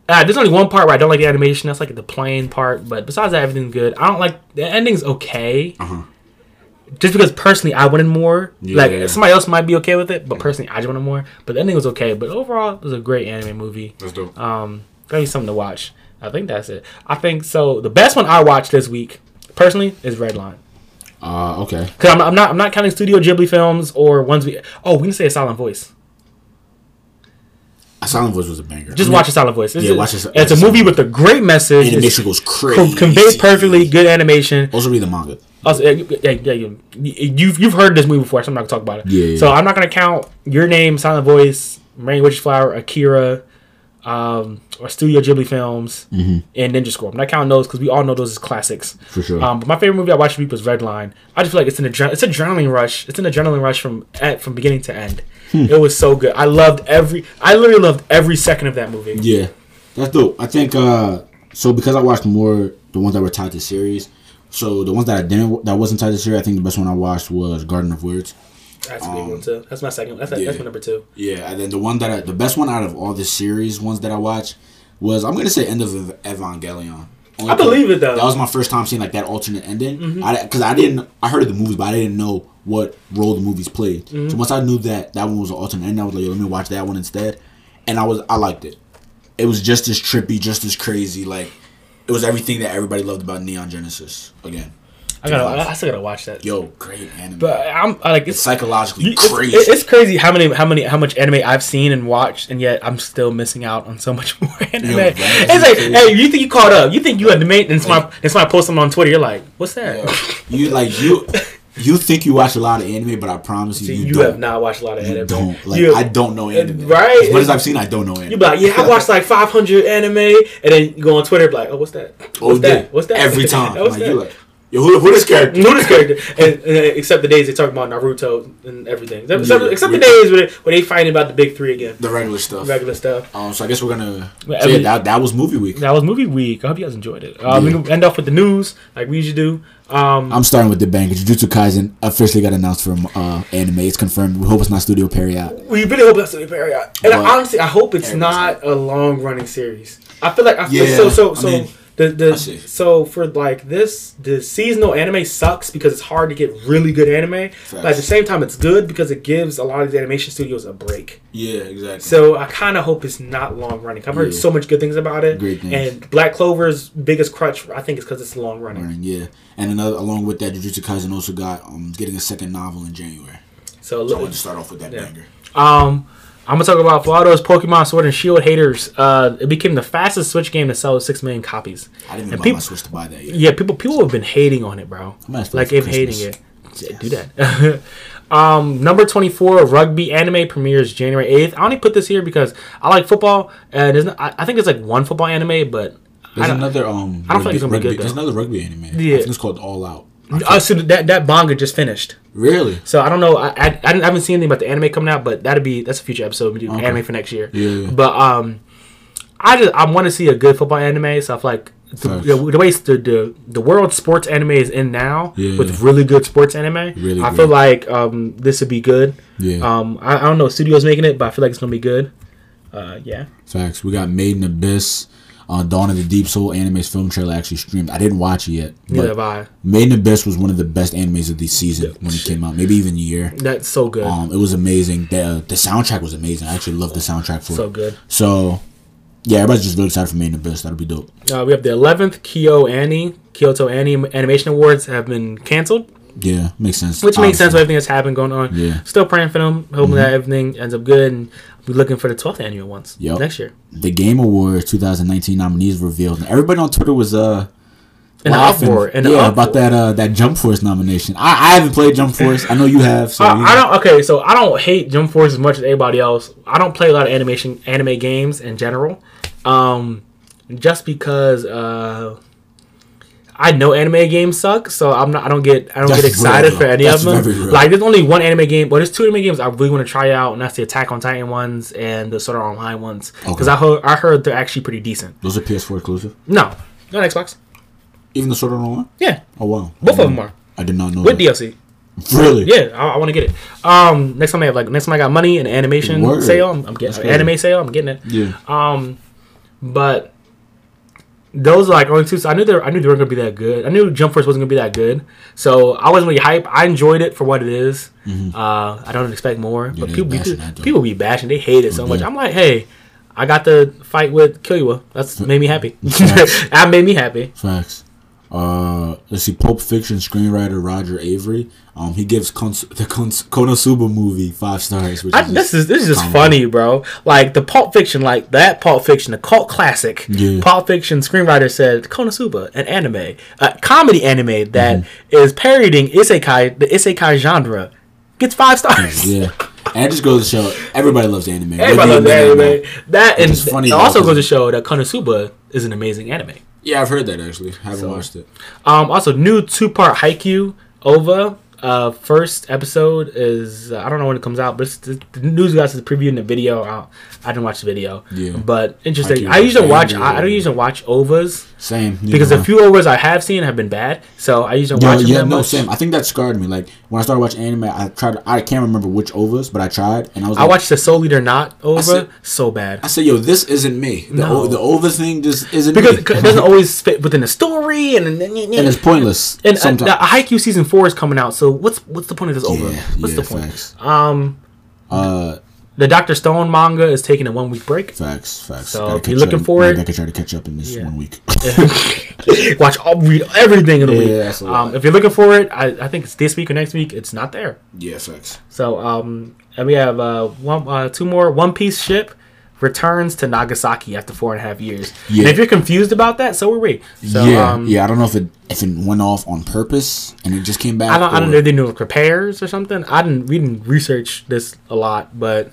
[0.07, 1.67] ah, there's only one part where I don't like the animation.
[1.67, 2.87] That's like the plane part.
[2.87, 3.95] But besides that, everything's good.
[3.97, 5.75] I don't like the ending's okay.
[5.79, 6.03] Uh-huh.
[6.99, 8.53] Just because personally I wanted more.
[8.61, 11.25] Like somebody else might be okay with it, but personally I just wanted more.
[11.45, 12.13] But the ending was okay.
[12.13, 13.95] But overall, it was a great anime movie.
[13.99, 14.37] That's dope.
[14.37, 15.93] Um, maybe something to watch.
[16.21, 16.83] I think that's it.
[17.07, 17.81] I think so.
[17.81, 19.19] The best one I watched this week,
[19.55, 20.57] personally, is Redline.
[21.21, 21.87] Uh, okay.
[21.97, 24.59] Cause I'm, I'm not I'm not counting Studio Ghibli films or ones we.
[24.83, 25.93] Oh, we can say a Silent Voice.
[28.01, 28.93] A Silent Voice was a banger.
[28.93, 29.75] Just I mean, watch a Silent Voice.
[29.75, 31.85] It's, Yeah, a, watch it- it's a movie with a great message.
[31.87, 32.95] It's Animation goes crazy.
[32.95, 33.87] conveyed perfectly.
[33.87, 34.69] Good animation.
[34.73, 35.37] Also read the manga.
[35.65, 36.69] Also, yeah, yeah, yeah.
[36.95, 39.07] You've you've heard this movie before, so I'm not gonna talk about it.
[39.07, 39.37] Yeah.
[39.37, 43.43] So I'm not gonna count your name, Silent Voice, Rain Witch's Flower, Akira,
[44.03, 46.39] um, or Studio Ghibli films, Mm-hmm.
[46.55, 47.11] and Ninja Scroll.
[47.11, 48.97] I'm not counting those because we all know those as classics.
[49.07, 49.43] For sure.
[49.43, 51.13] Um, but my favorite movie I watched this week was Redline.
[51.35, 53.07] I just feel like it's an adre- it's an adrenaline rush.
[53.07, 55.21] It's an adrenaline rush from at, from beginning to end.
[55.51, 55.65] Hmm.
[55.69, 56.33] It was so good.
[56.35, 57.25] I loved every.
[57.41, 59.19] I literally loved every second of that movie.
[59.21, 59.49] Yeah,
[59.95, 60.37] that's dope.
[60.39, 61.21] I think uh,
[61.53, 64.09] so because I watched more the ones that were tied to series.
[64.51, 66.77] So the ones that I didn't that wasn't tied to series, I think the best
[66.77, 68.35] one I watched was Garden of Words.
[68.87, 69.65] That's a big one too.
[69.69, 70.17] That's my second.
[70.17, 71.05] That's, that's my number two.
[71.15, 73.79] Yeah, and then the one that I, the best one out of all the series
[73.79, 74.57] ones that I watched
[74.99, 77.07] was I'm gonna say End of Evangelion.
[77.39, 78.09] Only I believe it, though.
[78.09, 78.17] Mm-hmm.
[78.17, 80.21] That was my first time seeing like that alternate ending.
[80.21, 83.35] I because I didn't I heard of the movies, but I didn't know what role
[83.35, 84.07] the movies played.
[84.07, 84.29] Mm-hmm.
[84.29, 86.29] So once I knew that that one was an alternate ending, I was like, Yo,
[86.31, 87.39] let me watch that one instead.
[87.87, 88.75] And I was I liked it.
[89.37, 91.25] It was just as trippy, just as crazy.
[91.25, 91.51] Like
[92.11, 94.33] it was everything that everybody loved about Neon Genesis.
[94.43, 94.73] Again,
[95.23, 95.69] I gotta.
[95.69, 96.43] I, still gotta watch that.
[96.43, 97.39] Yo, great anime.
[97.39, 98.41] But I'm I like it's it's.
[98.41, 99.55] psychologically It's, crazy.
[99.55, 102.59] it- it's crazy how many how many how much anime I've seen and watched and
[102.59, 104.97] yet I'm still missing out on so much more anime.
[104.97, 105.13] right?
[105.17, 105.93] it's like, Crazy.
[105.93, 106.91] hey, you think you caught up?
[106.91, 107.71] You think you had the main?
[107.71, 109.11] And somebody, and somebody post something on Twitter.
[109.11, 110.03] You're like, what's that?
[110.49, 111.25] Yo, you like you
[111.85, 114.13] you think you watch a lot of anime, but I promise you, See, you, you,
[114.13, 114.23] don't.
[114.25, 115.27] have not watched a lot of anime.
[115.27, 115.65] don't.
[115.65, 116.87] Like You- I don't know anime.
[116.87, 117.23] right?
[117.23, 118.31] As much as I've seen, I don't know anime.
[118.31, 121.51] You be like, yeah, I watched like 500 anime, and then you go on Twitter,
[121.51, 122.13] like, oh, what's that?
[122.19, 122.83] What's Oh, that?
[122.85, 122.89] yeah.
[122.91, 123.17] What's that?
[123.19, 123.75] Every time.
[123.75, 124.07] Like that?
[124.07, 124.33] you like,
[124.71, 125.61] yo, who, who this character?
[125.61, 129.29] Know this character, and, and except the days they talk about Naruto and everything.
[129.29, 131.95] Except, Yeah, except the days where they, where they fighting about the big three again,
[131.99, 132.67] The regular stuff.
[132.69, 133.35] regular stuff.
[133.35, 134.31] Um, so I guess we're gonna.
[134.47, 135.77] Well, so yeah, that, that was movie week.
[135.79, 136.63] That was movie week.
[136.63, 137.35] I hope you guys enjoyed it.
[137.43, 137.81] Uh, We Yeah.
[137.81, 139.61] can end off with the news like we usually do.
[139.93, 141.11] Um, I'm starting with the bank.
[141.11, 143.79] Jujutsu Kaisen officially got announced from uh, anime.
[143.79, 144.37] It's confirmed.
[144.37, 145.65] We hope it's not Studio Pierrot.
[145.65, 146.99] we really hope that's the Pierrot.
[147.03, 149.99] And I, But- honestly, I hope it's not a long running series.
[150.21, 151.47] I feel like I feel Yeah, so so I so.
[151.47, 151.67] mean,
[152.09, 156.49] the, the so for like this the seasonal anime sucks because it's hard to get
[156.65, 159.81] really good anime but at the same time it's good because it gives a lot
[159.81, 161.99] of these animation studios a break Yeah, exactly.
[162.01, 164.39] so i kind of hope it's not long running i've heard Yeah.
[164.39, 165.73] so much good things about it Great things.
[165.73, 169.27] and black clover's biggest crutch i think is because it's long running Running, yeah,
[169.57, 172.93] and another along with that, Jujutsu Kaisen also got um getting a second novel in
[172.93, 173.39] January.
[173.81, 175.05] so So I want to start off with that Yeah.
[175.05, 175.25] banger.
[175.53, 176.07] Um,
[176.47, 178.91] I'm gonna talk about for all those Pokemon Sword and Shield haters.
[178.97, 181.87] Uh, it became the fastest Switch game to sell six million copies.
[182.09, 183.35] I didn't even And buy peop- my Switch to buy that yet.
[183.35, 185.15] Yeah, people people have been hating on it, bro.
[185.27, 186.39] I might have to Like they've hating it.
[186.77, 187.81] Yeah, Do that.
[188.31, 191.53] um, number 24 rugby anime premieres January 8th.
[191.57, 194.57] I only put this here because I like football, and there's not, I, I think
[194.57, 195.97] it's like one football anime, but
[196.35, 197.25] There's another um.
[197.29, 198.21] I don't think it's gonna be rugby, good, There's though.
[198.23, 198.85] another rugby anime.
[198.85, 199.15] Yeah.
[199.15, 200.05] I think it's called All Out.
[200.31, 202.15] Uh, so that that manga just finished.
[202.33, 202.79] Really?
[202.83, 203.37] So I don't know.
[203.37, 205.81] I, I, I, I haven't seen anything about the anime coming out, but that'd be
[205.83, 206.53] that's a future episode.
[206.53, 206.85] We do Okay.
[206.85, 207.49] anime for next year.
[207.53, 207.89] Yeah.
[207.91, 208.61] But um,
[209.39, 211.21] I just I want to see a good football anime.
[211.21, 214.69] So I feel like the, the, the way the, the the world sports anime is
[214.69, 215.57] in now Yeah.
[215.57, 216.93] with really good sports anime.
[216.95, 217.35] Really I good.
[217.37, 219.15] feel like um this would be good.
[219.39, 219.57] Yeah.
[219.59, 221.79] Um, I, I don't know studio's making it, but I feel like it's gonna be
[221.79, 222.11] good.
[222.71, 223.25] Uh, yeah.
[223.45, 223.83] Facts.
[223.83, 225.07] We got Made in Abyss.
[225.51, 227.89] Uh, Dawn of the Deep Soul anime's film trailer actually streamed.
[227.89, 228.73] I didn't watch it yet.
[228.87, 229.47] Neither have I.
[229.65, 232.41] Made in Abyss was one of the best animes of the season when it came
[232.45, 232.55] out.
[232.55, 233.33] Maybe even year.
[233.35, 234.05] That's so good.
[234.05, 235.07] Um, it was amazing.
[235.07, 236.47] The the soundtrack was amazing.
[236.47, 237.55] I actually loved the soundtrack for so it.
[237.55, 237.97] So good.
[238.07, 238.61] So,
[239.23, 240.61] yeah, everybody's just really excited for Made in Abyss.
[240.61, 241.11] That'll be dope.
[241.29, 245.91] Uh, we have the 11th KyoAni Kyoto Annie Animation Awards have been canceled.
[246.19, 247.03] Yeah, makes sense.
[247.03, 248.53] Which makes sense with everything that's happened going on.
[248.53, 248.69] Yeah.
[248.69, 248.85] Mm-hmm.
[248.85, 251.31] Still praying for them, hoping that everything ends up good, and
[251.67, 253.19] we're looking for the 12th annual ones Yup.
[253.19, 253.53] next year.
[253.71, 257.47] The Game Awards 2019 nominees revealed, and everybody on Twitter was uh.
[258.23, 258.69] The laughing.
[258.69, 259.29] uproar, yeah, uproar.
[259.29, 261.15] about that uh that Jump Force nomination.
[261.17, 262.45] I, I haven't played Jump Force.
[262.47, 263.11] I know you have.
[263.11, 263.79] So you I don't.
[263.79, 266.31] Okay, so I don't hate Jump Force as much as anybody else.
[266.45, 269.01] I don't play a lot of animation anime games in general,
[269.43, 270.03] um,
[270.53, 272.19] just because uh,
[273.43, 274.69] I know anime games suck.
[274.69, 275.23] So I'm not.
[275.25, 275.75] I don't get.
[275.75, 276.59] I don't That's get excited real.
[276.59, 277.49] for any of them.
[277.49, 278.69] Like there's only one anime game.
[278.69, 280.91] Well, there's two anime games I really want to try out, and that's the Attack
[280.91, 283.11] on Titan ones and the Sword Art Online ones.
[283.25, 283.51] Because Okay.
[283.51, 285.19] I heard I heard they're actually pretty decent.
[285.21, 286.15] Those are PS4 exclusive.
[286.27, 286.55] No,
[286.91, 287.35] not Xbox.
[288.13, 288.89] Even the Sword Art Online.
[288.99, 289.71] Yeah, Oh wow.
[289.81, 291.01] both of them are I did not know.
[291.01, 291.23] with that.
[291.23, 291.55] DLC.
[292.15, 292.43] Really?
[292.45, 293.65] Yeah, I, I want to get it.
[293.65, 296.23] Um, next time I have like next time I got money and animation Word.
[296.23, 297.59] sale, I'm, I'm getting an anime sale.
[297.59, 298.01] I'm getting it.
[298.05, 298.37] Yeah.
[298.47, 298.97] Um,
[299.61, 300.13] but
[301.33, 302.17] those are like only two.
[302.17, 303.65] So I knew they were, I knew they weren't gonna be that good.
[303.65, 305.05] I knew Jump Force wasn't gonna be that good.
[305.35, 306.45] So I wasn't really hype.
[306.49, 307.89] I enjoyed it for what it is.
[308.05, 309.69] Uh, I don't expect more.
[309.69, 309.95] but Mm-hmm.
[309.95, 310.09] people
[310.57, 311.29] be, people be bashing.
[311.29, 312.01] They hate it so much.
[312.01, 312.67] I'm like, hey,
[313.15, 314.81] I got to fight with Killua.
[314.93, 315.77] That's made me happy.
[315.83, 317.31] that made me happy.
[317.35, 317.83] Facts.
[318.31, 319.33] Uh, let's see.
[319.33, 321.49] Pulp Fiction screenwriter Roger Avary.
[321.75, 325.03] Um, he gives Kons- the Kons- Konosuba movie five stars.
[325.03, 326.83] Which I, is this is this is funny, bro.
[327.03, 330.05] Like the Pulp Fiction, like that Pulp Fiction, the cult classic.
[330.07, 330.39] Yeah.
[330.41, 335.15] Pulp Fiction screenwriter said Konosuba, an anime, a comedy anime that Mm-hmm.
[335.17, 337.71] is parodying isekai, the isekai genre,
[338.19, 339.05] gets five stars.
[339.05, 339.31] Yeah.
[339.75, 341.59] And it just goes to show everybody loves anime.
[341.59, 342.83] Everybody loves you admit it or anime.
[342.91, 346.35] That and is funny, it also goes to show that Konosuba is an amazing anime.
[346.63, 347.51] Yeah, I've heard that actually.
[347.63, 348.27] I haven't So- watched it.
[348.65, 350.53] Um, also, new two part Haikyuu
[350.83, 351.37] OVA.
[351.61, 354.99] Uh, first episode is uh, I don't know when it comes out, but it's, the,
[355.11, 356.63] the news guys is previewing the video.
[356.63, 356.87] I,
[357.23, 358.03] I didn't watch the video.
[358.11, 358.37] Yeah.
[358.37, 359.17] But interesting.
[359.17, 359.93] Haikyuu I usually watch.
[359.93, 361.99] I, I don't usually watch ovas Same.
[362.03, 364.01] because do the few OVAs I have seen have been bad.
[364.17, 365.45] So I usually Yeah, watch them yeah, that no, much.
[365.45, 365.69] same.
[365.69, 366.47] I think that scarred me.
[366.47, 368.17] Like when I started watching anime, I tried.
[368.25, 370.37] I can't remember which OVAs, but I tried, and I was.
[370.39, 372.79] I like, watched the Soul Eater Not OVA said- so bad.
[372.81, 374.07] I said, "Yo, this isn't me.
[374.09, 374.41] The No.
[374.41, 377.95] o- the ovas thing just isn't because me." it doesn't always fit within the story,
[377.95, 379.37] and and, and it's pointless.
[379.45, 381.35] and uh, the Haikyuu season four is coming out.
[381.35, 382.71] So what's what's the point of this OVA?
[382.73, 383.45] yeah, what's yeah, the point?
[383.45, 383.75] facts.
[383.79, 384.37] Um,
[384.89, 385.37] Uh,
[385.81, 387.91] the Doctor Stone manga is taking a one week break.
[387.91, 388.69] Facts, facts.
[388.69, 390.75] So Gotta if you're looking for it- I can try to catch up in this
[390.75, 390.85] Yeah.
[390.85, 391.19] one week.
[392.59, 394.33] Watch all read everything in a Yeah, week.
[394.33, 394.47] a.
[394.53, 396.93] Um, if you're looking for it, I, I think it's this week or next week.
[396.93, 397.57] It's not there.
[397.77, 398.39] yeah, facts.
[398.49, 402.11] So um, and we have uh one uh, two more One Piece ship
[402.61, 404.93] returns to Nagasaki after four and a half years.
[405.09, 405.21] Yeah.
[405.23, 406.81] And if you're confused about that, so are we.
[407.05, 407.83] So yeah, um, yeah.
[407.83, 410.77] I don't know if it if it went off on purpose and it just came
[410.77, 410.91] back.
[410.91, 412.83] I don't, I don't know if they knew repairs or something.
[412.85, 415.51] I didn't we didn't research this a lot, but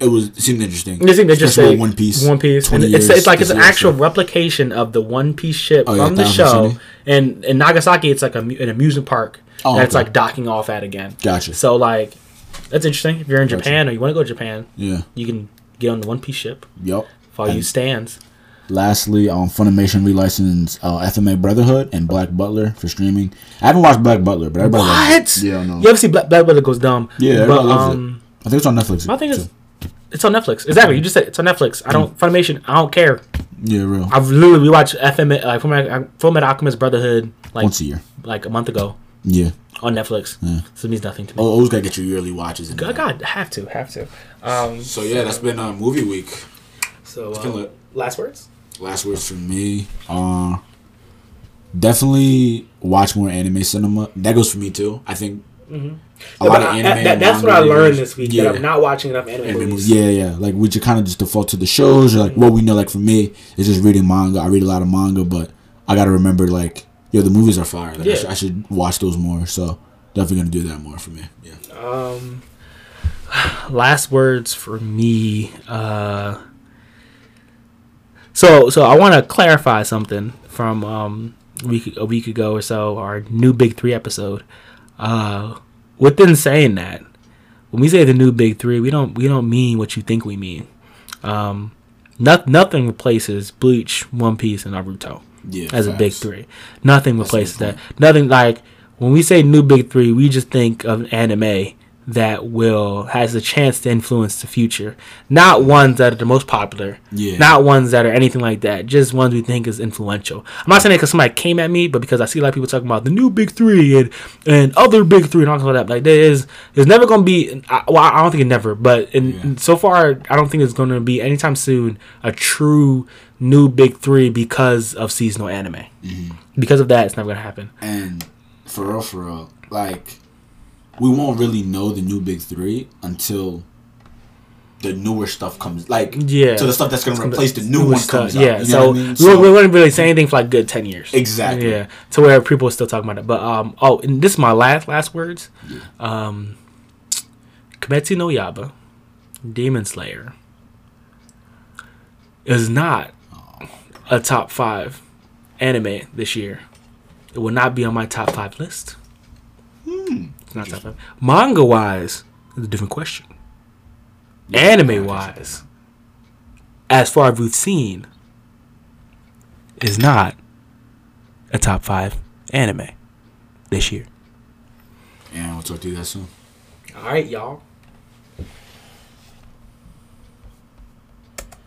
[0.00, 1.06] It was it seemed interesting.
[1.08, 1.78] it seemed interesting.
[1.78, 2.24] One Piece.
[2.26, 5.34] One Piece, and it's, years it's like it's an actual so- replication of the One
[5.34, 6.34] Piece ship Oh, yeah, from the 1000
[6.72, 6.78] show.
[7.06, 10.04] And in Nagasaki, it's like a, an amusement park Oh, that's okay.
[10.04, 11.16] like docking off at again.
[11.22, 11.52] Gotcha.
[11.54, 12.14] So like,
[12.70, 13.20] that's interesting.
[13.20, 13.62] If you're in Gotcha.
[13.62, 15.02] Japan or you want to go to Japan, Yeah.
[15.14, 15.48] you can
[15.80, 16.64] get on the One Piece ship.
[16.84, 17.06] Yep.
[17.32, 18.20] For all you stands.
[18.68, 23.32] Lastly, um, Funimation relicensed uh, FMA Brotherhood and Black Butler for streaming.
[23.60, 25.22] I haven't watched Black Butler, but everybody loves What?
[25.22, 25.42] it.
[25.42, 25.80] Yeah, know.
[25.80, 27.08] You ever see Black Black Butler goes dumb?
[27.18, 29.08] Yeah, but everybody loves um, I think it's on Netflix.
[29.08, 29.88] I think it's too.
[30.12, 30.68] it's on Netflix.
[30.68, 30.94] Exactly.
[30.94, 31.28] You just said it.
[31.30, 31.82] it's on Netflix.
[31.84, 32.62] I don't Funimation.
[32.68, 33.20] I don't care.
[33.64, 34.08] yeah, real.
[34.12, 38.02] I've literally we watched FM like Fullmetal Fullmetal Alchemist Brotherhood like Once a year.
[38.22, 39.50] like a month ago Yeah.
[39.82, 40.36] On Netflix.
[40.42, 40.60] Yeah.
[40.74, 41.42] So it means nothing to me.
[41.42, 42.70] Oh, always gotta get your yearly watches.
[42.70, 43.06] In God, there.
[43.06, 44.06] God, have to, have to.
[44.42, 46.28] Um, So yeah, that's been uh, movie week.
[47.04, 48.48] so been uh, last words.
[48.78, 49.86] Last words from me.
[50.08, 50.58] Uh,
[51.78, 54.08] definitely watch more anime cinema.
[54.16, 55.02] That goes for me too.
[55.06, 55.98] I think a Yeah, lot
[56.40, 57.04] but of I- anime.
[57.04, 57.98] that- that's what I learned videos.
[57.98, 58.32] this week.
[58.32, 58.44] Yeah.
[58.44, 59.88] That I'm not watching enough anime, Anime movies.
[59.88, 59.90] movies.
[59.90, 60.36] Yeah, yeah.
[60.38, 62.74] Like we just kind of just default to the shows or like what we know.
[62.74, 64.40] Like for me, it's just reading manga.
[64.40, 65.50] I read a lot of manga, but
[65.86, 67.92] I gotta remember like, yo, the movies are fire.
[67.92, 68.14] Like, I, Yeah.
[68.16, 69.46] should, I should watch those more.
[69.46, 69.78] So
[70.14, 71.22] definitely gonna do that more for me.
[71.42, 71.54] Yeah.
[71.78, 72.42] Um,
[73.70, 75.52] last words for me.
[75.68, 76.40] Uh,
[78.32, 82.62] so so I want to clarify something from um a week a week ago or
[82.62, 82.98] so.
[82.98, 84.44] Our new Big Three episode.
[84.98, 85.58] Uh,
[85.98, 87.02] within saying that,
[87.70, 90.24] when we say the new Big Three, we don't we don't mean what you think
[90.24, 90.68] we mean.
[91.22, 91.72] Um,
[92.18, 95.68] not, nothing replaces Bleach, One Piece, and Naruto Yeah.
[95.72, 96.46] as a big three.
[96.84, 97.76] Nothing replaces that.
[97.98, 98.62] Nothing like
[98.98, 101.74] when we say new big three, we just think of anime
[102.08, 104.96] that will has a chance to influence the future.
[105.28, 106.98] Not ones that are the most popular.
[107.12, 107.36] Yeah.
[107.38, 108.86] Not ones that are anything like that.
[108.86, 110.44] Just ones we think is influential.
[110.58, 112.48] I'm not saying it because somebody came at me, but because I see a lot
[112.48, 114.10] of people talking about the new big three and
[114.46, 115.88] and other big three and all of that.
[115.88, 117.62] Like there is, there's never gonna be.
[117.68, 119.56] I, well, I don't think it never, but in, Yeah.
[119.58, 123.06] so far, I don't think there's gonna be anytime soon a true
[123.38, 125.84] new big three because of seasonal anime.
[126.02, 126.34] Mm-hmm.
[126.58, 127.70] Because of that, it's never gonna happen.
[127.80, 128.24] And
[128.64, 130.16] for real, for real, like
[131.00, 133.64] we won't really know the new big three until
[134.82, 135.88] the newer stuff comes.
[135.90, 136.56] Like Yeah.
[136.56, 138.42] so the stuff that's gonna replace the new New one stuff, comes out.
[138.42, 139.16] Yeah, you know so, I mean?
[139.18, 141.12] we, won't, we won't really say anything for like good ten years.
[141.12, 141.70] Exactly.
[141.70, 143.26] Yeah, to where people are still talking about it.
[143.26, 145.50] But um, oh, and this is my last last words.
[145.98, 146.56] Um,
[147.80, 148.72] Kimetsu no Yaiba,
[149.52, 150.34] Demon Slayer,
[152.44, 153.12] is not
[154.10, 155.02] a top five
[155.58, 156.60] anime this year.
[157.34, 158.96] It will not be on my top five list.
[159.86, 160.96] It's not top five.
[161.20, 162.24] Manga wise,
[162.56, 163.26] it's a different question.
[164.52, 165.62] Anime wise,
[166.88, 168.06] as far as we've seen,
[169.80, 170.34] is not
[171.52, 172.16] a top five
[172.52, 172.88] anime
[173.70, 174.06] this year.
[175.32, 176.26] And we'll talk to you guys soon.
[176.96, 177.62] All right, y'all.